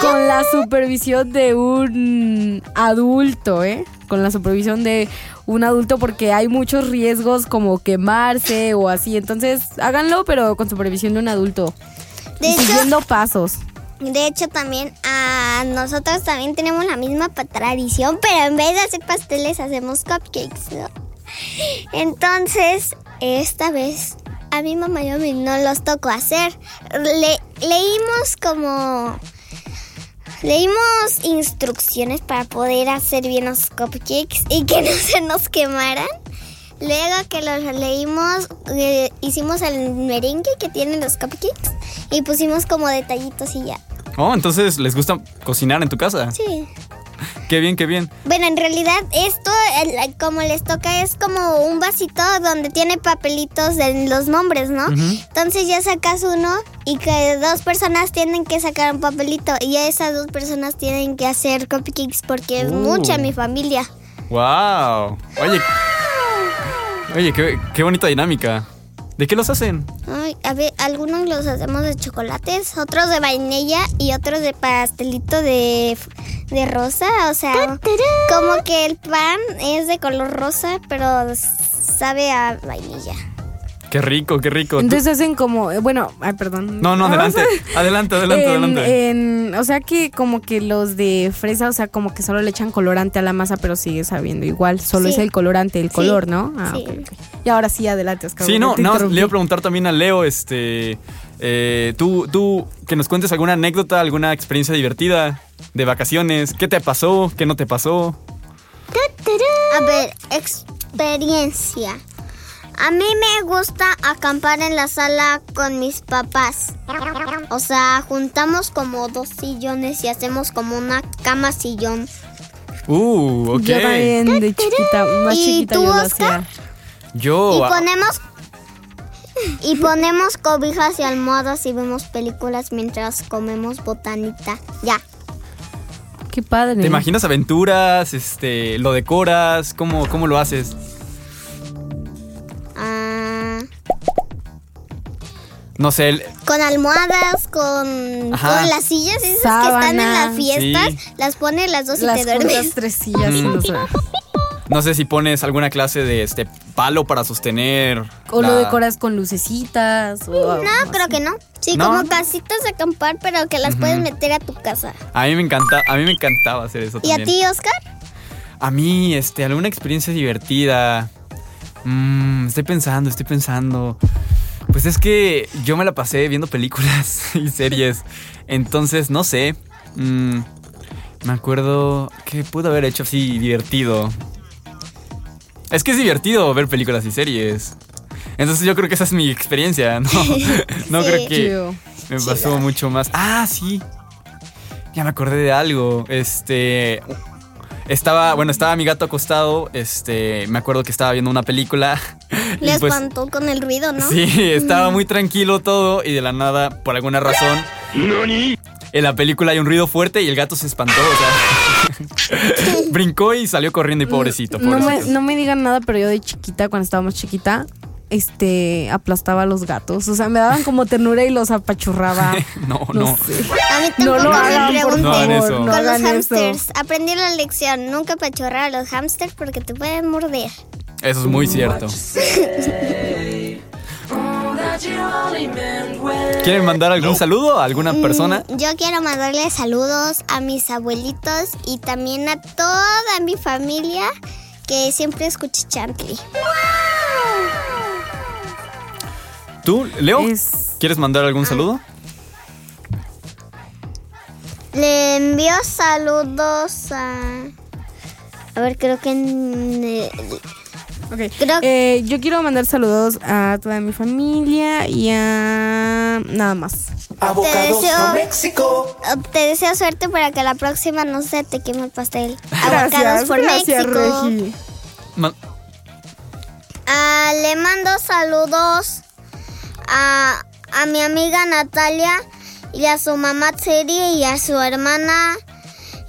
Con 0.00 0.26
la 0.26 0.42
supervisión 0.50 1.30
de 1.32 1.54
un 1.54 2.62
adulto, 2.74 3.62
¿eh? 3.62 3.84
Con 4.08 4.22
la 4.22 4.30
supervisión 4.30 4.82
de 4.82 5.08
un 5.46 5.62
adulto 5.62 5.98
porque 5.98 6.32
hay 6.32 6.48
muchos 6.48 6.88
riesgos 6.88 7.46
como 7.46 7.78
quemarse 7.78 8.74
o 8.74 8.88
así. 8.88 9.16
Entonces, 9.16 9.62
háganlo, 9.80 10.24
pero 10.24 10.56
con 10.56 10.68
supervisión 10.68 11.12
de 11.14 11.20
un 11.20 11.28
adulto. 11.28 11.72
De 12.40 12.48
y 12.48 12.52
hecho- 12.54 12.62
siguiendo 12.62 13.00
pasos. 13.02 13.58
De 14.00 14.26
hecho, 14.26 14.48
también 14.48 14.92
a 15.04 15.43
nosotros 15.62 16.22
también 16.24 16.56
tenemos 16.56 16.84
la 16.86 16.96
misma 16.96 17.28
tradición, 17.28 18.18
pero 18.20 18.46
en 18.46 18.56
vez 18.56 18.72
de 18.72 18.80
hacer 18.80 19.00
pasteles 19.06 19.60
hacemos 19.60 20.02
cupcakes. 20.02 20.88
Entonces, 21.92 22.96
esta 23.20 23.70
vez 23.70 24.16
a 24.50 24.62
mi 24.62 24.74
mamá 24.76 25.02
y 25.02 25.10
a 25.10 25.18
mí 25.18 25.32
no 25.32 25.56
los 25.58 25.84
tocó 25.84 26.08
hacer. 26.08 26.58
Le- 26.92 27.40
leímos 27.60 28.36
como... 28.42 29.18
Leímos 30.42 31.24
instrucciones 31.24 32.20
para 32.20 32.44
poder 32.44 32.90
hacer 32.90 33.22
bien 33.26 33.46
los 33.46 33.70
cupcakes 33.70 34.44
y 34.50 34.64
que 34.64 34.82
no 34.82 34.90
se 34.90 35.20
nos 35.22 35.48
quemaran. 35.48 36.06
Luego 36.80 37.14
que 37.30 37.40
los 37.40 37.62
leímos, 37.74 38.48
eh, 38.76 39.10
hicimos 39.22 39.62
el 39.62 39.90
merengue 39.92 40.50
que 40.58 40.68
tienen 40.68 41.00
los 41.00 41.16
cupcakes 41.16 41.70
y 42.10 42.22
pusimos 42.22 42.66
como 42.66 42.88
detallitos 42.88 43.54
y 43.54 43.64
ya. 43.64 43.80
Oh, 44.16 44.32
entonces 44.34 44.78
les 44.78 44.94
gusta 44.94 45.18
cocinar 45.44 45.82
en 45.82 45.88
tu 45.88 45.96
casa. 45.96 46.30
Sí. 46.30 46.68
Qué 47.48 47.60
bien, 47.60 47.76
qué 47.76 47.86
bien. 47.86 48.10
Bueno, 48.24 48.46
en 48.46 48.56
realidad 48.56 48.96
esto, 49.12 49.50
el- 49.82 50.14
como 50.16 50.40
les 50.42 50.62
toca, 50.64 51.02
es 51.02 51.14
como 51.14 51.56
un 51.66 51.78
vasito 51.78 52.22
donde 52.42 52.70
tiene 52.70 52.98
papelitos 52.98 53.76
de 53.76 54.08
los 54.08 54.26
nombres, 54.28 54.70
¿no? 54.70 54.86
Entonces 54.88 55.66
ya 55.68 55.80
sacas 55.80 56.22
uno 56.22 56.50
y 56.84 56.96
que 56.98 57.36
dos 57.36 57.62
personas 57.62 58.12
tienen 58.12 58.44
que 58.44 58.60
sacar 58.60 58.94
un 58.94 59.00
papelito 59.00 59.52
y 59.60 59.76
esas 59.76 60.14
dos 60.14 60.26
personas 60.28 60.76
tienen 60.76 61.16
que 61.16 61.26
hacer 61.26 61.68
cupcakes 61.68 62.18
porque 62.26 62.62
es 62.62 62.70
Uh. 62.70 62.74
mucha 62.74 63.16
mi 63.18 63.32
familia. 63.32 63.82
Wow. 64.30 65.16
Oye. 65.42 65.60
Oye, 67.14 67.32
qué, 67.32 67.58
qué 67.74 67.82
bonita 67.82 68.06
dinámica. 68.08 68.66
¿De 69.16 69.28
qué 69.28 69.36
los 69.36 69.48
hacen? 69.48 69.86
Ay, 70.08 70.36
a 70.42 70.54
ver, 70.54 70.72
algunos 70.78 71.28
los 71.28 71.46
hacemos 71.46 71.82
de 71.82 71.94
chocolates, 71.94 72.76
otros 72.76 73.08
de 73.10 73.20
vainilla 73.20 73.80
y 73.98 74.12
otros 74.12 74.40
de 74.40 74.52
pastelito 74.54 75.40
de, 75.40 75.96
de 76.48 76.66
rosa. 76.66 77.06
O 77.30 77.34
sea, 77.34 77.78
como 78.28 78.64
que 78.64 78.86
el 78.86 78.96
pan 78.96 79.38
es 79.60 79.86
de 79.86 79.98
color 80.00 80.32
rosa, 80.32 80.80
pero 80.88 81.32
sabe 81.36 82.32
a 82.32 82.58
vainilla. 82.64 83.14
Qué 83.94 84.02
rico, 84.02 84.40
qué 84.40 84.50
rico. 84.50 84.80
Entonces 84.80 85.06
hacen 85.06 85.36
como, 85.36 85.70
bueno, 85.80 86.10
ay, 86.20 86.32
perdón. 86.32 86.80
No, 86.80 86.96
no, 86.96 87.06
adelante. 87.06 87.40
Adelante, 87.76 88.16
adelante, 88.16 88.42
En- 88.44 88.50
adelante. 88.50 89.10
en- 89.10 89.54
o 89.54 89.62
sea 89.62 89.80
que 89.80 90.10
como 90.10 90.42
que 90.42 90.60
los 90.60 90.96
de 90.96 91.30
fresa, 91.32 91.68
o 91.68 91.72
sea, 91.72 91.86
como 91.86 92.12
que 92.12 92.24
solo 92.24 92.42
le 92.42 92.50
echan 92.50 92.72
colorante 92.72 93.20
a 93.20 93.22
la 93.22 93.32
masa, 93.32 93.56
pero 93.56 93.76
sigue 93.76 94.02
sabiendo 94.02 94.46
igual. 94.46 94.80
Solo 94.80 95.06
Sí. 95.06 95.12
es 95.14 95.18
el 95.20 95.30
colorante, 95.30 95.78
el 95.80 95.90
Sí. 95.90 95.94
color, 95.94 96.26
¿no? 96.26 96.52
Ah, 96.58 96.72
Sí. 96.74 96.84
Y 97.44 97.48
ahora 97.50 97.68
sí, 97.68 97.86
adelante, 97.86 98.26
Oscar. 98.26 98.44
Sí, 98.48 98.58
no, 98.58 98.74
no, 98.78 98.98
le 98.98 99.14
iba 99.20 99.26
a 99.26 99.30
preguntar 99.30 99.60
también 99.60 99.86
a 99.86 99.92
Leo, 99.92 100.24
este, 100.24 100.98
eh, 101.38 101.94
tú, 101.96 102.26
tú, 102.26 102.66
que 102.88 102.96
nos 102.96 103.06
cuentes 103.06 103.30
alguna 103.30 103.52
anécdota, 103.52 104.00
alguna 104.00 104.32
experiencia 104.32 104.74
divertida 104.74 105.40
de 105.72 105.84
vacaciones, 105.84 106.52
¿qué 106.52 106.66
te 106.66 106.80
pasó, 106.80 107.30
qué 107.36 107.46
no 107.46 107.54
te 107.54 107.64
pasó? 107.64 108.18
A 109.78 109.84
ver, 109.84 110.12
experiencia. 110.32 111.96
A 112.78 112.90
mí 112.90 113.04
me 113.04 113.46
gusta 113.46 113.86
acampar 114.02 114.60
en 114.60 114.76
la 114.76 114.88
sala 114.88 115.40
con 115.54 115.78
mis 115.78 116.00
papás. 116.00 116.74
O 117.50 117.58
sea, 117.58 118.04
juntamos 118.06 118.70
como 118.70 119.08
dos 119.08 119.28
sillones 119.28 120.02
y 120.04 120.08
hacemos 120.08 120.50
como 120.52 120.76
una 120.76 121.02
cama 121.22 121.52
sillón. 121.52 122.08
Uh, 122.86 123.52
ok. 123.54 123.60
Yo 123.60 123.80
también 123.80 124.40
de 124.40 124.54
chiquita, 124.54 125.04
más 125.24 125.34
¿Y 125.36 125.44
chiquita 125.44 125.74
tú, 125.76 125.84
yo 125.84 125.94
lo 125.94 126.02
Oscar? 126.02 126.40
hacía. 126.40 126.64
Yo, 127.14 127.58
Y 127.58 127.62
ah, 127.62 127.68
ponemos 127.68 128.20
y 129.62 129.76
ponemos 129.76 130.36
cobijas 130.36 130.98
y 130.98 131.02
almohadas 131.02 131.64
y 131.66 131.72
vemos 131.72 132.04
películas 132.04 132.72
mientras 132.72 133.22
comemos 133.22 133.82
botanita. 133.84 134.58
Ya. 134.82 135.00
Qué 136.30 136.42
padre. 136.42 136.80
¿te 136.80 136.86
imaginas 136.86 137.22
aventuras, 137.24 138.12
este, 138.12 138.78
lo 138.78 138.92
decoras, 138.92 139.72
cómo, 139.74 140.08
cómo 140.08 140.26
lo 140.26 140.38
haces? 140.38 140.76
No 145.76 145.90
sé, 145.90 146.08
el- 146.10 146.22
con 146.44 146.60
almohadas, 146.60 147.48
con, 147.50 148.30
con 148.30 148.68
las 148.68 148.84
sillas 148.84 149.22
esas 149.24 149.66
que 149.66 149.72
están 149.74 149.98
en 150.00 150.12
las 150.12 150.36
fiestas, 150.36 150.88
Sí. 150.92 151.12
las 151.16 151.36
pones 151.36 151.70
las 151.70 151.86
dos 151.86 152.00
y 152.00 152.04
Las 152.04 152.18
te 152.18 152.24
duermes. 152.24 152.52
juntas 152.56 152.72
tres 152.74 152.94
sillas. 152.94 153.32
y 153.34 153.42
no 153.42 153.60
sé. 153.60 153.72
no 154.68 154.82
sé 154.82 154.94
si 154.94 155.04
pones 155.04 155.42
alguna 155.42 155.70
clase 155.70 156.04
de 156.04 156.22
este 156.22 156.46
palo 156.76 157.04
para 157.04 157.24
sostener. 157.24 158.04
O 158.30 158.40
lo 158.40 158.54
decoras 158.56 158.96
con 158.98 159.16
lucecitas. 159.16 160.28
O 160.28 160.52
algo 160.52 160.64
No, 160.64 160.90
creo 160.92 161.02
así. 161.06 161.10
que 161.12 161.20
no. 161.20 161.32
Sí, 161.60 161.76
¿No? 161.76 161.86
como 161.86 162.08
casitas 162.08 162.62
de 162.62 162.68
acampar, 162.70 163.16
pero 163.20 163.48
que 163.48 163.58
las 163.58 163.74
puedes 163.76 163.98
meter 163.98 164.32
a 164.32 164.38
tu 164.38 164.54
casa. 164.54 164.92
A 165.12 165.24
mí 165.24 165.34
me 165.34 165.42
encanta, 165.42 165.82
a 165.88 165.96
mí 165.96 166.04
me 166.04 166.12
encantaba 166.12 166.64
hacer 166.64 166.82
eso 166.84 167.00
¿Y 167.02 167.10
a 167.10 167.16
ti, 167.24 167.42
Oscar? 167.50 167.72
A 168.60 168.70
mí, 168.70 169.14
este, 169.14 169.44
alguna 169.44 169.66
experiencia 169.68 170.12
divertida. 170.12 171.10
Mm, 171.84 172.46
estoy 172.46 172.62
pensando, 172.62 173.10
estoy 173.10 173.26
pensando. 173.26 173.98
Pues 174.72 174.86
es 174.86 174.98
que 174.98 175.48
yo 175.64 175.76
me 175.76 175.84
la 175.84 175.92
pasé 175.92 176.26
viendo 176.28 176.46
películas 176.46 177.22
y 177.34 177.48
series. 177.48 178.02
Entonces, 178.46 179.10
no 179.10 179.24
sé. 179.24 179.54
Mm, 179.96 180.38
me 181.24 181.32
acuerdo 181.32 182.10
que 182.24 182.44
pude 182.44 182.68
haber 182.68 182.84
hecho 182.84 183.02
así 183.04 183.38
divertido. 183.38 184.12
Es 185.70 185.82
que 185.84 185.92
es 185.92 185.96
divertido 185.96 186.52
ver 186.54 186.68
películas 186.68 187.04
y 187.06 187.10
series. 187.10 187.76
Entonces 188.36 188.66
yo 188.66 188.74
creo 188.74 188.88
que 188.88 188.94
esa 188.96 189.04
es 189.04 189.12
mi 189.12 189.30
experiencia, 189.30 190.00
¿no? 190.00 190.10
No 190.90 191.02
Sí. 191.02 191.08
creo 191.26 191.28
que 191.28 192.14
me 192.14 192.20
pasó 192.20 192.58
mucho 192.58 192.90
más. 192.90 193.10
Ah, 193.12 193.46
sí. 193.48 193.80
Ya 194.94 195.04
me 195.04 195.10
acordé 195.10 195.36
de 195.36 195.52
algo. 195.52 196.04
Este. 196.08 197.00
Estaba, 197.88 198.34
bueno, 198.34 198.50
estaba 198.50 198.74
mi 198.76 198.84
gato 198.84 199.04
acostado. 199.04 199.70
Este, 199.72 200.46
me 200.48 200.58
acuerdo 200.58 200.82
que 200.82 200.90
estaba 200.90 201.12
viendo 201.12 201.30
una 201.30 201.42
película. 201.42 202.00
Le 202.60 202.78
pues, 202.78 202.94
espantó 202.94 203.28
con 203.28 203.48
el 203.48 203.60
ruido, 203.60 203.92
¿no? 203.92 204.08
Sí, 204.08 204.22
estaba 204.52 204.90
muy 204.90 205.04
tranquilo 205.04 205.60
todo 205.60 206.02
y 206.04 206.12
de 206.12 206.20
la 206.20 206.32
nada, 206.32 206.82
por 206.82 206.96
alguna 206.96 207.20
razón, 207.20 207.58
en 208.94 209.02
la 209.02 209.16
película 209.16 209.52
hay 209.52 209.58
un 209.58 209.66
ruido 209.66 209.86
fuerte 209.88 210.22
y 210.22 210.28
el 210.28 210.36
gato 210.36 210.54
se 210.54 210.66
espantó, 210.66 210.94
o 210.94 211.16
sea, 211.98 212.78
brincó 212.90 213.34
y 213.34 213.46
salió 213.48 213.72
corriendo 213.72 214.04
y 214.04 214.06
pobrecito, 214.06 214.58
No 214.58 214.70
me, 214.78 214.82
pobrecito. 214.82 215.12
no 215.12 215.20
me 215.20 215.36
digan 215.36 215.64
nada, 215.64 215.80
pero 215.80 215.98
yo 215.98 216.08
de 216.08 216.20
chiquita, 216.20 216.68
cuando 216.68 216.84
estaba 216.84 217.02
más 217.02 217.14
chiquita, 217.14 217.66
este, 218.14 218.90
aplastaba 218.90 219.42
a 219.42 219.46
los 219.46 219.64
gatos. 219.66 220.08
O 220.08 220.14
sea, 220.14 220.28
me 220.28 220.40
daban 220.40 220.62
como 220.62 220.86
ternura 220.86 221.24
y 221.24 221.30
los 221.30 221.50
apachurraba. 221.50 222.34
No, 222.68 222.80
No, 222.92 223.00
no. 223.00 223.16
sé. 223.16 223.34
A 223.70 223.80
mí 223.80 223.88
No 223.98 224.12
tampoco 224.12 224.22
lo 224.24 224.30
me 224.30 224.36
hagan, 224.36 224.72
por 224.82 224.82
pregunten. 225.00 225.02
No 225.04 225.12
hagan 225.12 225.30
eso. 225.32 225.42
favor, 225.48 225.60
no 225.66 225.72
Con 225.72 225.84
los 225.84 226.00
hamsters. 226.02 226.66
Aprendí 226.74 227.14
la 227.14 227.30
lección. 227.34 227.90
Nunca 227.90 228.16
pachorrar 228.16 228.74
a 228.74 228.78
los 228.80 228.88
hamsters 228.90 229.34
porque 229.34 229.60
te 229.60 229.74
pueden 229.74 230.08
morder. 230.08 230.50
Eso 231.02 231.20
es 231.20 231.26
muy 231.26 231.46
cierto. 231.46 231.86
¿Quieren 236.42 236.64
mandar 236.64 236.92
algún 236.92 237.16
saludo 237.16 237.58
a 237.58 237.64
alguna 237.64 237.92
persona? 237.94 238.44
Mm, 238.48 238.56
Yo 238.58 238.68
quiero 238.76 239.00
mandarle 239.02 239.48
saludos 239.50 240.24
a 240.28 240.40
mis 240.40 240.70
abuelitos 240.70 241.50
y 241.66 241.78
también 241.78 242.28
a 242.28 242.40
toda 242.40 243.20
mi 243.22 243.36
familia 243.36 244.04
que 244.66 244.92
siempre 244.92 245.26
escucha 245.26 245.66
Chantley. 245.68 246.18
¿Tú, 249.64 249.84
Leo? 250.00 250.20
Es- 250.28 250.72
¿Quieres 250.78 250.98
mandar 250.98 251.24
algún 251.24 251.46
saludo? 251.46 251.80
Le 254.72 255.16
envío 255.16 255.52
saludos 255.62 256.90
a... 256.92 257.16
A 258.56 258.60
ver, 258.60 258.76
creo 258.76 258.98
que... 259.00 259.10
en- 259.10 259.82
eh, 259.84 260.10
Ok. 261.12 261.20
Creo- 261.38 261.58
Eh, 261.62 262.02
yo 262.06 262.20
quiero 262.20 262.42
mandar 262.42 262.66
saludos 262.66 263.18
a 263.22 263.58
toda 263.62 263.80
mi 263.80 263.92
familia 263.92 264.88
y 264.88 265.10
a 265.10 266.20
nada 266.26 266.54
más. 266.54 266.86
Te 267.42 267.58
deseo, 267.58 268.96
te 269.32 269.38
deseo 269.40 269.74
suerte 269.76 270.08
para 270.08 270.30
que 270.32 270.42
la 270.42 270.54
próxima 270.54 271.04
no 271.04 271.22
se 271.22 271.44
te 271.44 271.62
queme 271.62 271.84
el 271.84 271.90
pastel. 271.90 272.36
Avocados 272.50 272.90
Gracias, 272.90 273.24
por 273.26 273.40
gracias, 273.42 273.86
México. 273.86 274.22
Regi. 274.24 274.54
Ma- 275.16 275.34
Ah, 276.86 277.32
le 277.40 277.56
mando 277.56 277.90
saludos 277.98 279.00
a, 279.88 280.42
a 280.72 280.86
mi 280.86 281.00
amiga 281.00 281.44
Natalia 281.46 282.12
y 282.72 282.86
a 282.86 282.98
su 282.98 283.16
mamá 283.16 283.52
Tseri 283.52 284.14
y 284.16 284.24
a 284.24 284.38
su 284.38 284.58
hermana 284.60 285.36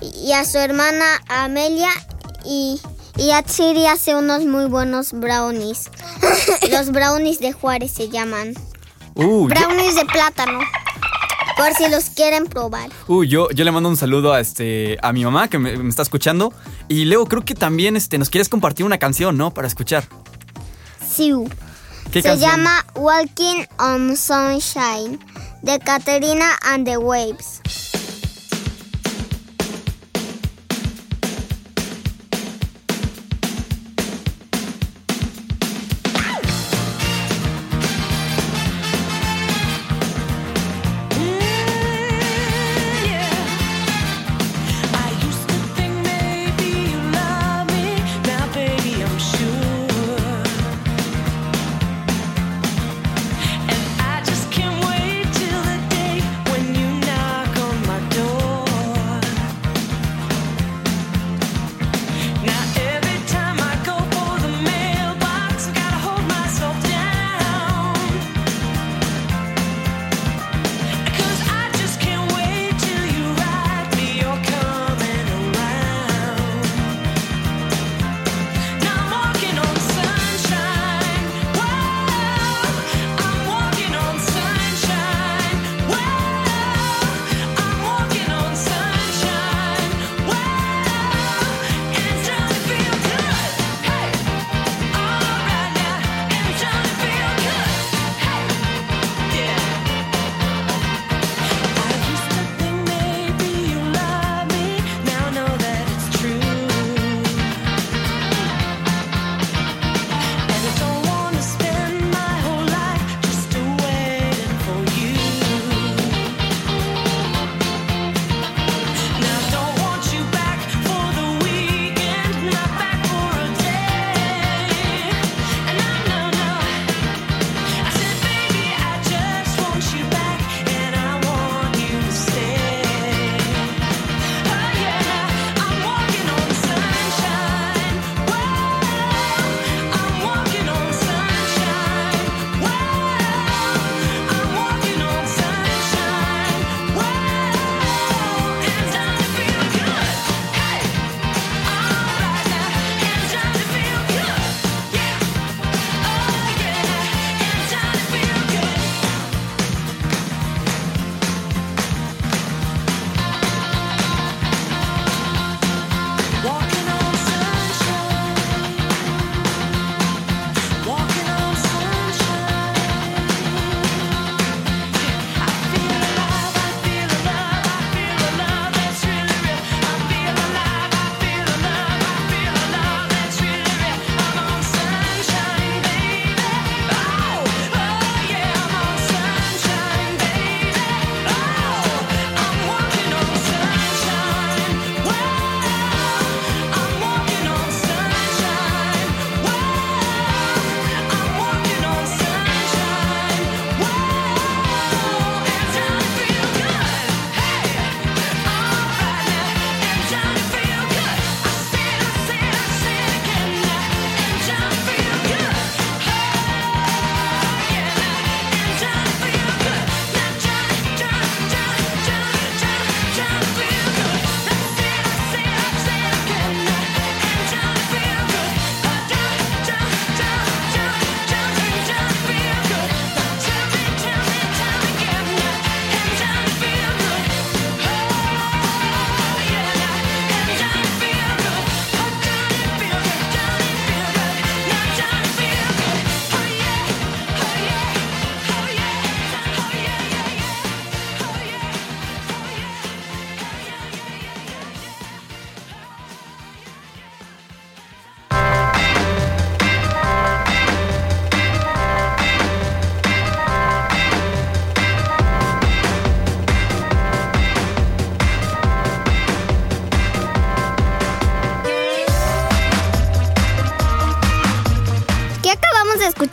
y 0.01 0.31
a 0.33 0.45
su 0.45 0.57
hermana 0.57 1.05
Amelia 1.27 1.89
y, 2.43 2.79
y 3.17 3.31
a 3.31 3.41
Tsiri 3.43 3.87
hace 3.87 4.15
unos 4.15 4.45
muy 4.45 4.65
buenos 4.65 5.13
brownies. 5.13 5.89
Los 6.71 6.91
brownies 6.91 7.39
de 7.39 7.53
Juárez 7.53 7.91
se 7.91 8.09
llaman. 8.09 8.53
Uh, 9.15 9.47
yo, 9.49 9.55
Brownies 9.55 9.95
de 9.95 10.05
plátano. 10.05 10.59
Por 11.55 11.73
si 11.73 11.87
los 11.89 12.09
quieren 12.09 12.47
probar. 12.47 12.89
uh, 13.07 13.23
yo, 13.23 13.49
yo 13.51 13.63
le 13.63 13.71
mando 13.71 13.87
un 13.87 13.95
saludo 13.95 14.33
a 14.33 14.41
este 14.41 14.97
a 15.01 15.13
mi 15.13 15.23
mamá 15.23 15.47
que 15.47 15.57
me, 15.57 15.77
me 15.77 15.87
está 15.87 16.01
escuchando. 16.01 16.51
Y 16.89 17.05
Leo, 17.05 17.25
creo 17.27 17.45
que 17.45 17.55
también 17.55 17.95
este, 17.95 18.17
nos 18.17 18.29
quieres 18.29 18.49
compartir 18.49 18.85
una 18.85 18.97
canción, 18.97 19.37
¿no? 19.37 19.53
Para 19.53 19.65
escuchar. 19.65 20.03
Siu. 21.09 21.47
¿Qué 22.11 22.21
Se 22.21 22.29
canción? 22.29 22.51
llama 22.51 22.85
Walking 22.95 23.65
on 23.79 24.15
Sunshine 24.15 25.19
de 25.61 25.79
Caterina 25.79 26.51
and 26.63 26.85
the 26.87 26.97
Waves. 26.97 27.61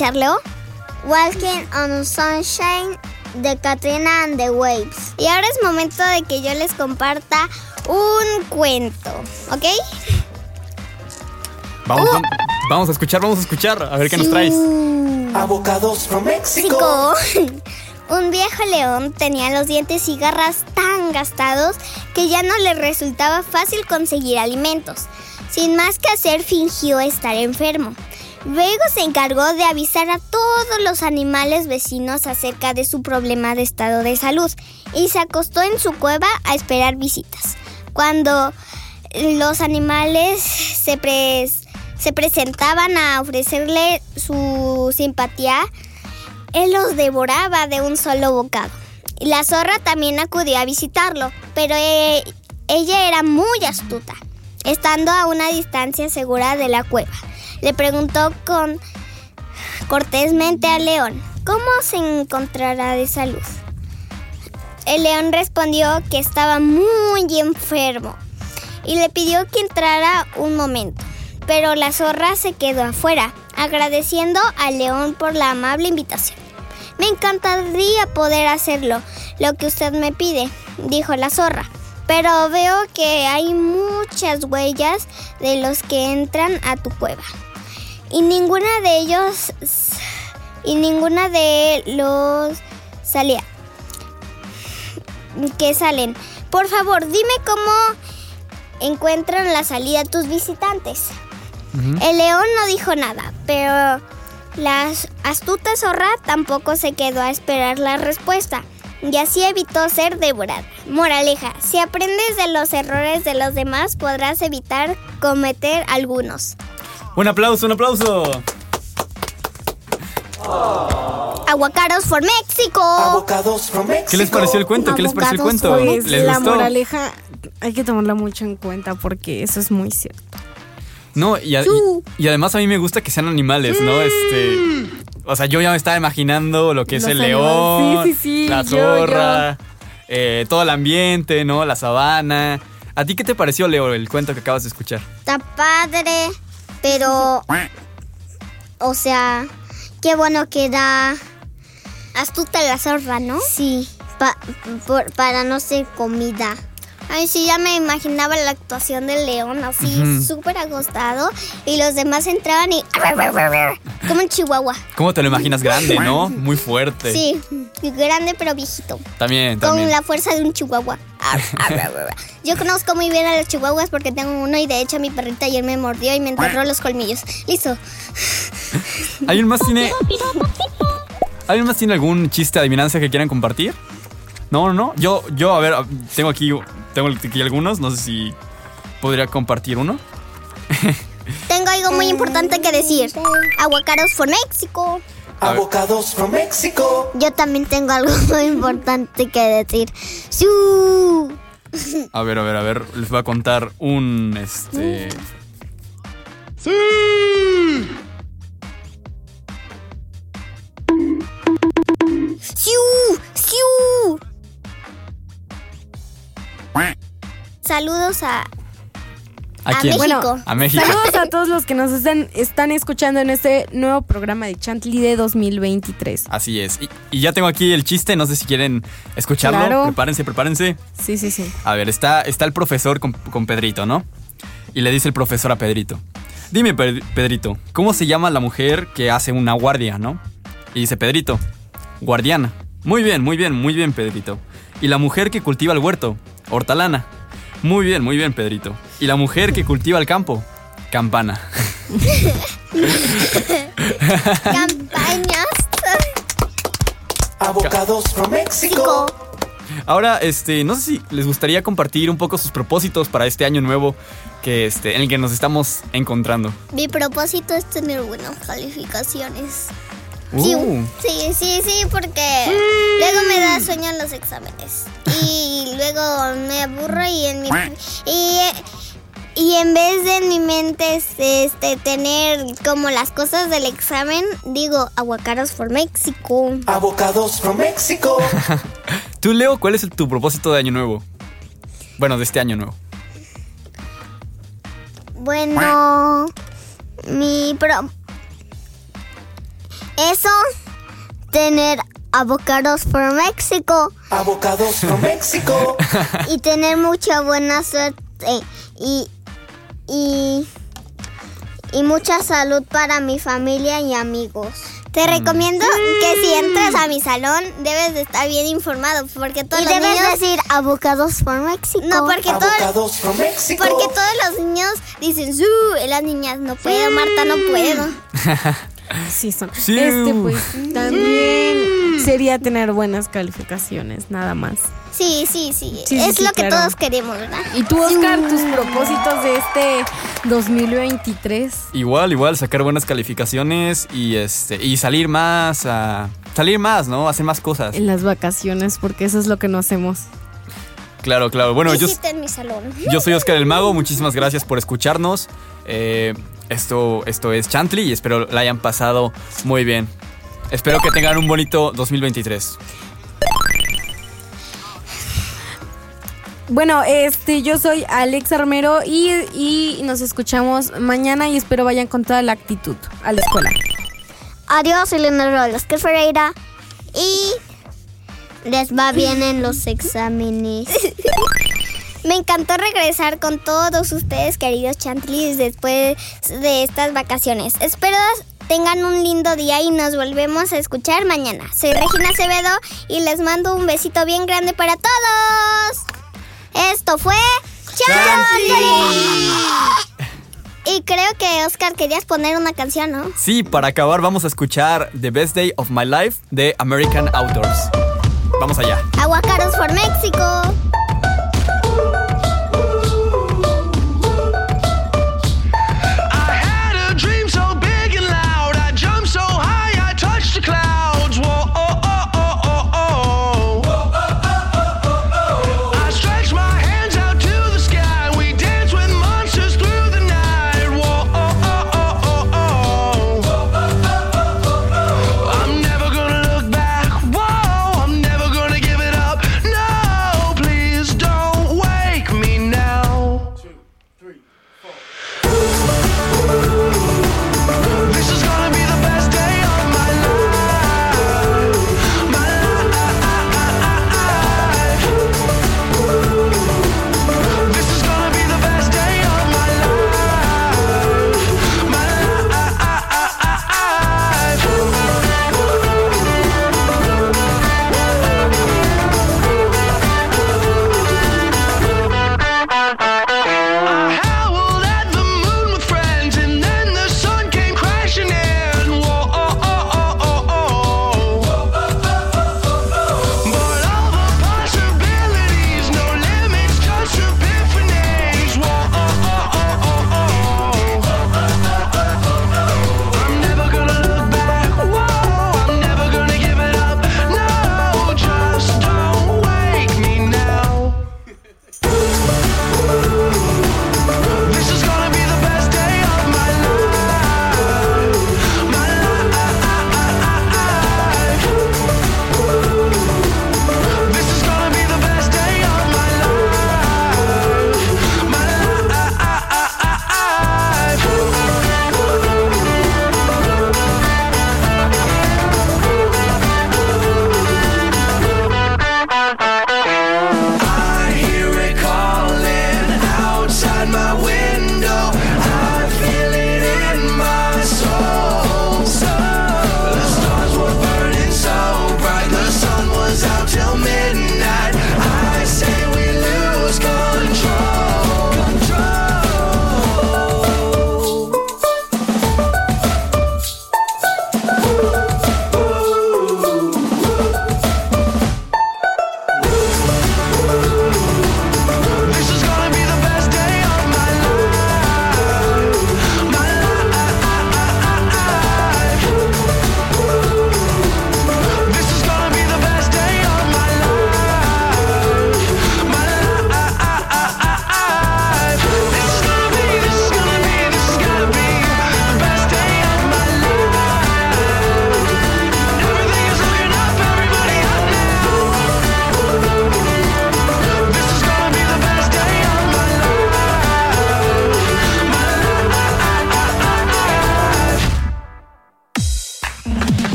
Escucharlo. 0.00 0.40
Walking 1.04 1.66
on 1.74 2.04
Sunshine 2.04 2.98
de 3.42 3.56
Katrina 3.56 4.24
and 4.24 4.38
the 4.38 4.50
Waves. 4.50 5.14
Y 5.18 5.26
ahora 5.26 5.46
es 5.46 5.62
momento 5.62 6.02
de 6.02 6.22
que 6.22 6.40
yo 6.40 6.54
les 6.54 6.72
comparta 6.72 7.48
un 7.86 8.44
cuento, 8.48 9.10
¿ok? 9.50 9.64
Vamos, 11.86 12.08
vamos, 12.10 12.28
vamos 12.70 12.88
a 12.88 12.92
escuchar, 12.92 13.20
vamos 13.20 13.38
a 13.38 13.42
escuchar. 13.42 13.82
A 13.82 13.96
ver 13.98 14.08
qué 14.08 14.16
nos 14.16 14.30
traes. 14.30 14.54
Avocados 15.34 16.06
from 16.06 16.24
México. 16.24 17.14
Un 18.08 18.30
viejo 18.32 18.64
león 18.64 19.12
tenía 19.12 19.50
los 19.50 19.68
dientes 19.68 20.08
y 20.08 20.16
garras 20.16 20.64
tan 20.74 21.12
gastados 21.12 21.76
que 22.12 22.28
ya 22.28 22.42
no 22.42 22.56
le 22.58 22.74
resultaba 22.74 23.42
fácil 23.42 23.86
conseguir 23.86 24.38
alimentos. 24.38 25.06
Sin 25.50 25.76
más 25.76 25.98
que 25.98 26.08
hacer, 26.08 26.42
fingió 26.42 26.98
estar 26.98 27.36
enfermo. 27.36 27.94
Luego 28.44 28.82
se 28.92 29.00
encargó 29.00 29.52
de 29.52 29.64
avisar 29.64 30.08
a 30.08 30.18
todos 30.18 30.80
los 30.82 31.02
animales 31.02 31.66
vecinos 31.66 32.26
acerca 32.26 32.72
de 32.72 32.84
su 32.84 33.02
problema 33.02 33.54
de 33.54 33.62
estado 33.62 34.02
de 34.02 34.16
salud 34.16 34.50
y 34.94 35.08
se 35.08 35.18
acostó 35.18 35.60
en 35.62 35.78
su 35.78 35.92
cueva 35.92 36.26
a 36.44 36.54
esperar 36.54 36.96
visitas. 36.96 37.56
Cuando 37.92 38.52
los 39.14 39.60
animales 39.60 40.40
se, 40.40 40.98
pres- 40.98 41.66
se 41.98 42.12
presentaban 42.12 42.96
a 42.96 43.20
ofrecerle 43.20 44.00
su 44.16 44.92
simpatía, 44.96 45.60
él 46.54 46.72
los 46.72 46.96
devoraba 46.96 47.66
de 47.66 47.82
un 47.82 47.96
solo 47.96 48.32
bocado. 48.32 48.70
La 49.20 49.44
zorra 49.44 49.78
también 49.80 50.18
acudió 50.18 50.56
a 50.56 50.64
visitarlo, 50.64 51.30
pero 51.54 51.74
eh, 51.76 52.24
ella 52.68 53.06
era 53.06 53.22
muy 53.22 53.64
astuta. 53.66 54.14
Estando 54.64 55.10
a 55.10 55.26
una 55.26 55.48
distancia 55.48 56.08
segura 56.08 56.56
de 56.56 56.68
la 56.68 56.84
cueva, 56.84 57.10
le 57.60 57.74
preguntó 57.74 58.32
con 58.44 58.78
cortésmente 59.88 60.66
al 60.68 60.84
león, 60.84 61.22
¿cómo 61.44 61.60
se 61.82 61.96
encontrará 61.96 62.94
de 62.94 63.06
salud? 63.06 63.42
El 64.86 65.02
león 65.02 65.32
respondió 65.32 66.02
que 66.10 66.18
estaba 66.18 66.58
muy 66.58 67.26
enfermo 67.38 68.16
y 68.84 68.96
le 68.96 69.08
pidió 69.10 69.46
que 69.46 69.60
entrara 69.60 70.26
un 70.36 70.56
momento. 70.56 71.04
Pero 71.46 71.74
la 71.74 71.92
zorra 71.92 72.36
se 72.36 72.52
quedó 72.52 72.84
afuera, 72.84 73.32
agradeciendo 73.56 74.40
al 74.58 74.78
león 74.78 75.14
por 75.14 75.34
la 75.34 75.50
amable 75.50 75.88
invitación. 75.88 76.38
Me 76.98 77.06
encantaría 77.06 78.06
poder 78.14 78.46
hacerlo, 78.46 79.00
lo 79.38 79.54
que 79.54 79.66
usted 79.66 79.92
me 79.92 80.12
pide, 80.12 80.50
dijo 80.88 81.16
la 81.16 81.30
zorra. 81.30 81.68
Pero 82.06 82.48
veo 82.50 82.76
que 82.92 83.26
hay 83.26 83.54
muchas 83.54 84.44
huellas 84.44 85.06
de 85.40 85.62
los 85.62 85.82
que 85.82 86.12
entran 86.12 86.60
a 86.64 86.76
tu 86.76 86.90
cueva. 86.90 87.22
Y 88.10 88.22
ninguna 88.22 88.80
de 88.82 88.98
ellos 88.98 89.52
y 90.64 90.74
ninguna 90.74 91.28
de 91.28 91.82
los 91.86 92.58
salía 93.02 93.42
que 95.58 95.74
salen. 95.74 96.16
Por 96.50 96.66
favor, 96.68 97.06
dime 97.06 97.34
cómo 97.46 97.70
encuentran 98.80 99.52
la 99.52 99.64
salida 99.64 100.04
tus 100.04 100.26
visitantes. 100.26 101.08
El 102.02 102.18
león 102.18 102.44
no 102.56 102.66
dijo 102.66 102.96
nada, 102.96 103.32
pero 103.46 104.04
la 104.56 104.90
astuta 105.22 105.76
zorra 105.76 106.08
tampoco 106.24 106.74
se 106.74 106.92
quedó 106.92 107.20
a 107.20 107.30
esperar 107.30 107.78
la 107.78 107.96
respuesta 107.96 108.64
y 109.02 109.16
así 109.16 109.44
evitó 109.44 109.88
ser 109.88 110.18
devorada. 110.18 110.64
Moraleja, 110.88 111.54
si 111.60 111.78
aprendes 111.78 112.36
de 112.36 112.48
los 112.48 112.72
errores 112.72 113.22
de 113.22 113.34
los 113.34 113.54
demás 113.54 113.96
podrás 113.96 114.42
evitar 114.42 114.96
cometer 115.20 115.84
algunos. 115.88 116.56
Un 117.16 117.28
aplauso, 117.28 117.66
un 117.66 117.72
aplauso. 117.72 118.22
Aguacaros 121.48 122.04
for 122.04 122.22
México. 122.22 122.80
Avocados 122.82 123.70
from 123.70 123.88
México. 123.88 124.08
¿Qué 124.10 124.16
les 124.16 124.30
pareció 124.30 124.58
el 124.60 124.66
cuento? 124.66 124.94
¿Qué 124.94 125.02
les 125.02 125.12
pareció 125.12 125.36
el 125.36 125.42
cuento? 125.42 125.70
Pues 125.76 126.06
¿Les 126.06 126.24
la 126.24 126.36
gustó? 126.36 126.50
moraleja 126.54 127.12
hay 127.60 127.72
que 127.72 127.84
tomarla 127.84 128.14
mucho 128.14 128.44
en 128.44 128.56
cuenta 128.56 128.94
porque 128.94 129.42
eso 129.42 129.58
es 129.60 129.70
muy 129.70 129.90
cierto. 129.90 130.22
No, 131.14 131.36
y, 131.38 131.56
a- 131.56 131.62
y- 131.62 131.66
y 132.18 132.28
además 132.28 132.54
a 132.54 132.58
mí 132.58 132.68
me 132.68 132.78
gusta 132.78 133.00
que 133.00 133.10
sean 133.10 133.26
animales, 133.26 133.80
¿no? 133.80 134.00
Este. 134.00 134.86
O 135.24 135.34
sea, 135.34 135.46
yo 135.46 135.60
ya 135.60 135.70
me 135.70 135.76
estaba 135.76 135.96
imaginando 135.96 136.72
lo 136.72 136.86
que 136.86 136.96
es 136.96 137.02
Los 137.02 137.10
el 137.12 137.20
animales. 137.20 137.46
león, 137.46 138.04
Sí, 138.04 138.12
sí, 138.14 138.18
sí, 138.22 138.48
la 138.48 138.62
yo, 138.62 138.70
zorra, 138.78 139.58
eh, 140.08 140.46
todo 140.48 140.62
el 140.62 140.70
ambiente, 140.70 141.44
¿no? 141.44 141.64
La 141.64 141.74
sabana. 141.74 142.60
¿A 142.94 143.04
ti 143.04 143.16
qué 143.16 143.24
te 143.24 143.34
pareció, 143.34 143.66
Leo, 143.66 143.92
el 143.92 144.08
cuento 144.08 144.34
que 144.34 144.40
acabas 144.40 144.62
de 144.62 144.68
escuchar? 144.68 145.00
Está 145.18 145.38
padre, 145.38 146.28
pero... 146.82 147.42
O 148.78 148.94
sea, 148.94 149.46
qué 150.00 150.14
bueno 150.16 150.48
que 150.48 150.70
da... 150.70 151.14
Astuta 152.14 152.60
la 152.62 152.76
zorra, 152.78 153.20
¿no? 153.20 153.38
Sí, 153.40 153.88
pa- 154.18 154.36
por- 154.86 155.12
para 155.12 155.44
no 155.44 155.60
ser 155.60 155.86
comida. 155.96 156.56
Ay, 157.12 157.26
sí, 157.26 157.44
ya 157.46 157.58
me 157.58 157.74
imaginaba 157.76 158.36
la 158.36 158.50
actuación 158.52 159.06
del 159.08 159.26
león 159.26 159.64
así, 159.64 160.00
Ujú. 160.00 160.22
súper 160.22 160.56
acostado. 160.58 161.28
Y 161.66 161.76
los 161.76 161.94
demás 161.94 162.26
entraban 162.26 162.72
y... 162.72 162.82
Como 164.08 164.20
en 164.20 164.28
Chihuahua. 164.28 164.74
¿Cómo 164.96 165.12
te 165.12 165.22
lo 165.22 165.28
imaginas 165.28 165.62
grande, 165.62 165.98
no? 165.98 166.28
Muy 166.30 166.56
fuerte. 166.56 167.12
Sí, 167.12 167.40
grande 167.82 168.34
pero 168.38 168.54
viejito. 168.54 168.98
También, 169.18 169.58
Con 169.58 169.70
también. 169.70 169.90
la 169.90 170.02
fuerza 170.02 170.34
de 170.34 170.42
un 170.42 170.52
chihuahua. 170.52 170.98
Yo 172.44 172.56
conozco 172.56 172.94
muy 172.94 173.10
bien 173.10 173.26
a 173.26 173.36
los 173.36 173.48
chihuahuas 173.48 173.90
porque 173.90 174.12
tengo 174.12 174.32
uno 174.32 174.56
y 174.56 174.66
de 174.66 174.80
hecho 174.80 174.98
mi 174.98 175.10
perrita 175.10 175.46
ayer 175.46 175.62
me 175.62 175.76
mordió 175.76 176.14
y 176.14 176.20
me 176.20 176.30
enterró 176.30 176.64
los 176.64 176.80
colmillos. 176.80 177.20
Listo. 177.46 177.76
¿Alguien 179.26 179.46
más 179.46 179.60
tiene. 179.60 179.92
¿Alguien 181.46 181.66
más 181.66 181.76
tiene 181.76 181.94
algún 181.94 182.30
chiste 182.30 182.58
de 182.58 182.60
adivinanza 182.60 183.00
que 183.00 183.10
quieran 183.10 183.28
compartir? 183.28 183.74
No, 184.50 184.68
no, 184.68 184.74
no. 184.74 184.94
Yo, 184.96 185.22
yo, 185.34 185.54
a 185.54 185.60
ver, 185.60 185.74
tengo 186.14 186.28
aquí, 186.28 186.50
tengo 186.94 187.08
aquí 187.08 187.42
algunos. 187.42 187.80
No 187.80 187.90
sé 187.90 187.96
si 187.96 188.34
podría 189.00 189.26
compartir 189.26 189.78
uno. 189.78 189.98
Tengo 191.48 191.68
algo 191.70 191.92
muy 191.92 192.08
importante 192.08 192.60
que 192.60 192.72
decir. 192.72 193.12
Aguacaros 193.58 194.12
for 194.14 194.28
México. 194.28 195.00
Avocados 195.40 196.14
from 196.14 196.32
México. 196.32 197.10
Yo 197.14 197.32
también 197.32 197.66
tengo 197.66 197.92
algo 197.92 198.12
muy 198.28 198.42
importante 198.42 199.30
que 199.30 199.64
decir. 199.64 199.90
¡Siu! 200.28 201.36
A 202.12 202.22
ver, 202.22 202.38
a 202.38 202.42
ver, 202.42 202.56
a 202.56 202.62
ver. 202.62 202.84
Les 202.96 203.08
voy 203.08 203.20
a 203.20 203.22
contar 203.22 203.70
un. 203.78 204.36
Este. 204.36 205.08
¡Sí! 206.56 206.70
¡Siu! 212.40 212.80
¡Siu! 213.34 214.18
Saludos 217.62 218.24
a, 218.24 218.42
¿A 219.64 219.70
A 219.70 219.80
quién? 219.80 219.98
México. 219.98 220.38
a 220.44 220.54
México. 220.54 220.82
Saludos 220.84 221.14
a 221.16 221.26
todos 221.26 221.48
los 221.48 221.66
que 221.66 221.74
nos 221.74 221.90
están, 221.92 222.28
están 222.34 222.70
escuchando 222.70 223.20
en 223.20 223.28
este 223.30 223.66
nuevo 223.72 224.02
programa 224.02 224.46
de 224.46 224.54
Chantley 224.54 224.98
de 225.00 225.16
2023. 225.16 226.24
Así 226.30 226.60
es. 226.60 226.78
Y, 226.80 226.88
y 227.10 227.20
ya 227.20 227.32
tengo 227.32 227.46
aquí 227.48 227.72
el 227.72 227.84
chiste. 227.84 228.16
No 228.16 228.26
sé 228.26 228.36
si 228.36 228.46
quieren 228.46 228.82
escucharlo. 229.16 229.58
Claro. 229.58 229.84
Prepárense, 229.84 230.24
prepárense. 230.24 230.76
Sí, 231.00 231.18
sí, 231.18 231.30
sí. 231.30 231.50
A 231.64 231.74
ver, 231.74 231.88
está, 231.88 232.22
está 232.22 232.44
el 232.46 232.52
profesor 232.52 233.00
con, 233.00 233.12
con 233.12 233.46
Pedrito, 233.46 233.84
¿no? 233.86 234.04
Y 234.74 234.80
le 234.80 234.90
dice 234.90 235.08
el 235.08 235.14
profesor 235.14 235.52
a 235.52 235.56
Pedrito. 235.56 236.00
Dime, 236.52 236.74
Pe- 236.74 237.00
Pedrito, 237.14 237.58
¿cómo 237.72 237.92
se 237.92 238.06
llama 238.06 238.30
la 238.30 238.40
mujer 238.40 238.88
que 238.94 239.10
hace 239.10 239.30
una 239.32 239.52
guardia, 239.52 239.98
no? 239.98 240.20
Y 240.74 240.80
dice 240.80 240.96
Pedrito, 240.96 241.38
guardiana. 242.00 242.52
Muy 242.84 243.02
bien, 243.02 243.22
muy 243.22 243.36
bien, 243.36 243.52
muy 243.52 243.74
bien, 243.74 243.92
Pedrito. 243.92 244.38
Y 244.80 244.88
la 244.88 244.98
mujer 244.98 245.30
que 245.30 245.42
cultiva 245.42 245.72
el 245.74 245.78
huerto, 245.80 246.16
hortalana. 246.50 247.04
Muy 247.62 247.84
bien, 247.84 248.02
muy 248.02 248.16
bien, 248.16 248.32
Pedrito. 248.32 248.74
Y 249.00 249.06
la 249.06 249.16
mujer 249.16 249.54
que 249.54 249.64
cultiva 249.64 249.98
el 249.98 250.04
campo, 250.04 250.44
campana. 250.90 251.40
campañas. 254.44 255.46
Avocados 257.38 258.04
from 258.12 258.30
México. 258.30 259.06
Ahora, 259.86 260.18
este, 260.18 260.64
no 260.64 260.74
sé 260.74 260.82
si 260.82 261.02
les 261.10 261.26
gustaría 261.26 261.62
compartir 261.62 262.10
un 262.10 262.18
poco 262.18 262.36
sus 262.36 262.50
propósitos 262.50 263.08
para 263.08 263.26
este 263.26 263.46
año 263.46 263.62
nuevo 263.62 263.94
que 264.42 264.66
este, 264.66 264.96
en 264.96 265.02
el 265.02 265.08
que 265.08 265.16
nos 265.16 265.32
estamos 265.32 265.80
encontrando. 265.94 266.52
Mi 266.72 266.86
propósito 266.86 267.54
es 267.54 267.64
tener 267.64 268.02
buenas 268.02 268.36
calificaciones. 268.46 269.68
Uh. 270.32 270.42
Sí, 270.42 270.86
sí, 271.02 271.34
sí, 271.34 271.60
sí, 271.64 271.86
porque 271.90 272.46
luego 272.98 273.20
me 273.26 273.40
da 273.40 273.60
sueño 273.60 273.90
en 273.90 273.98
los 273.98 274.12
exámenes. 274.12 274.84
Y 275.22 275.72
luego 275.76 276.36
me 276.46 276.62
aburro 276.62 277.04
y 277.04 277.26
en 277.26 277.42
mi 277.42 277.48
y, 278.06 278.38
y 279.34 279.54
en 279.54 279.74
vez 279.74 280.04
de 280.04 280.16
en 280.18 280.28
mi 280.28 280.40
mente 280.40 280.96
este, 280.96 281.44
este, 281.44 281.76
tener 281.76 282.46
como 282.64 282.90
las 282.90 283.10
cosas 283.10 283.50
del 283.50 283.64
examen, 283.64 284.24
digo 284.44 284.90
aguacaros 284.96 285.52
for 285.52 285.70
México. 285.70 286.52
Avocados 286.66 287.40
from 287.40 287.56
México. 287.56 288.18
Tú, 289.20 289.32
Leo, 289.32 289.58
¿cuál 289.58 289.74
es 289.74 289.88
tu 289.90 290.08
propósito 290.08 290.52
de 290.52 290.58
año 290.58 290.72
nuevo? 290.72 291.02
Bueno, 291.98 292.16
de 292.16 292.24
este 292.24 292.40
año 292.40 292.56
nuevo. 292.56 292.74
Bueno, 295.14 296.26
mi 297.06 297.54
pro 297.58 297.90
eso, 300.08 300.30
tener 301.30 301.78
avocados 302.12 302.86
por 302.86 303.12
México 303.12 303.92
Avocados 304.08 304.76
from 304.76 305.00
Mexico. 305.02 305.76
y 306.30 306.38
tener 306.38 306.78
mucha 306.78 307.20
buena 307.20 307.62
suerte 307.62 307.96
y, 308.78 309.08
y, 309.90 310.46
y 311.72 311.82
mucha 311.82 312.22
salud 312.22 312.62
para 312.62 313.00
mi 313.00 313.18
familia 313.18 313.80
y 313.80 313.94
amigos. 313.94 314.48
Te 314.92 315.06
recomiendo 315.06 315.64
que 316.00 316.20
si 316.20 316.34
entras 316.34 316.74
a 316.74 316.88
mi 316.88 317.00
salón 317.00 317.44
debes 317.62 317.94
de 317.94 318.00
estar 318.00 318.26
bien 318.28 318.46
informado 318.46 319.06
porque 319.14 319.44
todos 319.44 319.62
Y 319.62 319.64
los 319.66 319.74
debes 319.74 319.88
niños 319.88 320.20
decir 320.20 320.40
avocados 320.48 321.22
por 321.22 321.38
México. 321.42 321.80
no 321.84 322.06
porque 322.06 322.32
todos 322.72 322.96
from 322.96 323.16
Mexico. 323.16 323.64
porque 323.68 323.84
todos 323.94 324.10
los 324.36 324.44
niños 324.46 324.72
dicen 325.00 325.36
"Su", 325.36 325.44
y 325.84 325.86
las 325.86 326.02
niñas 326.02 326.40
no 326.40 326.56
puedo 326.56 326.90
Marta 326.90 327.24
no 327.24 327.36
puedo 327.52 327.88
Sí, 329.12 329.30
son. 329.30 329.50
Sí. 329.54 329.78
Este, 329.78 330.12
pues, 330.12 330.42
también 330.74 332.00
sería 332.04 332.40
tener 332.40 332.72
buenas 332.72 333.08
calificaciones, 333.08 334.10
nada 334.10 334.34
más. 334.34 334.58
Sí 334.92 335.26
sí 335.30 335.52
sí, 335.52 335.84
es 335.90 336.16
sí, 336.16 336.24
lo 336.24 336.32
que 336.32 336.42
claro. 336.42 336.56
todos 336.56 336.76
queremos 336.76 337.16
verdad 337.18 337.38
¿Y 337.54 337.62
tú, 337.64 337.82
Oscar, 337.82 338.20
tus 338.28 338.40
propósitos 338.42 339.22
de 339.22 339.36
este 339.36 340.28
2023? 340.28 341.54
Igual, 341.72 342.12
igual, 342.12 342.36
sacar 342.36 342.62
buenas 342.62 342.84
calificaciones 342.84 343.88
y 343.92 344.16
este 344.16 344.56
y 344.64 344.76
salir 344.76 345.08
más 345.08 345.66
a 345.66 346.10
salir 346.34 346.58
más, 346.58 346.88
¿no? 346.88 347.08
Hacer 347.08 347.24
más 347.24 347.40
cosas. 347.40 347.74
En 347.74 347.86
las 347.86 348.02
vacaciones, 348.02 348.78
porque 348.78 349.04
eso 349.04 349.18
es 349.18 349.26
lo 349.26 349.38
que 349.38 349.48
no 349.48 349.58
hacemos. 349.58 350.00
Claro, 351.02 351.30
claro. 351.30 351.54
Bueno, 351.54 351.74
yo, 351.74 351.88
mi 352.20 352.28
salón 352.28 352.62
yo 352.90 353.00
soy 353.00 353.14
Oscar 353.14 353.36
el 353.36 353.46
Mago. 353.46 353.72
Muchísimas 353.72 354.14
gracias 354.14 354.44
por 354.44 354.58
escucharnos. 354.58 355.28
Eh, 355.66 356.14
esto, 356.48 357.02
esto 357.06 357.32
es 357.32 357.48
Chantley 357.48 357.88
y 357.88 357.92
espero 357.92 358.26
la 358.26 358.40
hayan 358.40 358.58
pasado 358.58 359.12
muy 359.44 359.64
bien. 359.64 359.88
Espero 360.50 360.80
que 360.80 360.90
tengan 360.90 361.16
un 361.16 361.28
bonito 361.28 361.72
2023. 361.72 362.58
Bueno, 366.50 366.82
este, 366.82 367.42
yo 367.42 367.58
soy 367.58 367.84
Alex 367.88 368.32
Armero 368.32 368.80
y, 368.84 369.12
y 369.32 369.82
nos 369.84 370.00
escuchamos 370.00 370.72
mañana 370.80 371.28
y 371.28 371.36
espero 371.36 371.64
vayan 371.64 371.86
con 371.86 372.04
toda 372.04 372.22
la 372.22 372.32
actitud 372.32 372.74
a 373.04 373.12
la 373.12 373.20
escuela. 373.20 373.50
adiós 374.48 374.92
Elena 374.92 375.30
Rolos 375.30 375.64
que 375.64 375.78
Ferreira 375.78 376.32
y 376.92 378.48
les 378.50 378.76
va 378.76 378.90
bien 378.90 379.22
en 379.22 379.42
los 379.42 379.68
exámenes 379.68 380.68
Me 382.04 382.16
encantó 382.16 382.56
regresar 382.56 383.20
con 383.20 383.38
todos 383.38 383.92
ustedes, 383.92 384.36
queridos 384.36 384.76
chantlis, 384.76 385.36
después 385.36 385.98
de 386.28 386.64
estas 386.64 386.92
vacaciones. 386.94 387.54
Espero 387.60 387.96
tengan 388.48 388.84
un 388.84 389.04
lindo 389.04 389.36
día 389.36 389.60
y 389.60 389.70
nos 389.70 389.94
volvemos 389.94 390.52
a 390.52 390.58
escuchar 390.58 391.04
mañana. 391.04 391.44
Soy 391.54 391.72
Regina 391.72 392.08
Acevedo 392.08 392.50
y 392.88 393.00
les 393.02 393.20
mando 393.20 393.54
un 393.54 393.66
besito 393.66 394.04
bien 394.04 394.26
grande 394.26 394.54
para 394.54 394.74
todos. 394.74 395.89
Esto 396.54 396.98
fue 396.98 397.14
Chantley. 397.76 399.30
Y 400.66 400.82
creo 400.82 401.08
que 401.18 401.46
Oscar 401.46 401.74
querías 401.74 402.04
poner 402.04 402.36
una 402.36 402.52
canción, 402.52 402.92
¿no? 402.92 403.10
Sí, 403.16 403.42
para 403.42 403.68
acabar 403.68 404.00
vamos 404.00 404.24
a 404.24 404.26
escuchar 404.26 404.90
The 404.98 405.10
Best 405.10 405.34
Day 405.34 405.52
of 405.56 405.70
My 405.70 405.84
Life 405.84 406.20
de 406.30 406.54
American 406.58 407.08
Outdoors. 407.14 407.70
Vamos 408.40 408.58
allá. 408.58 408.78
Aguacaros 408.98 409.56
for 409.56 409.72
México. 409.72 410.42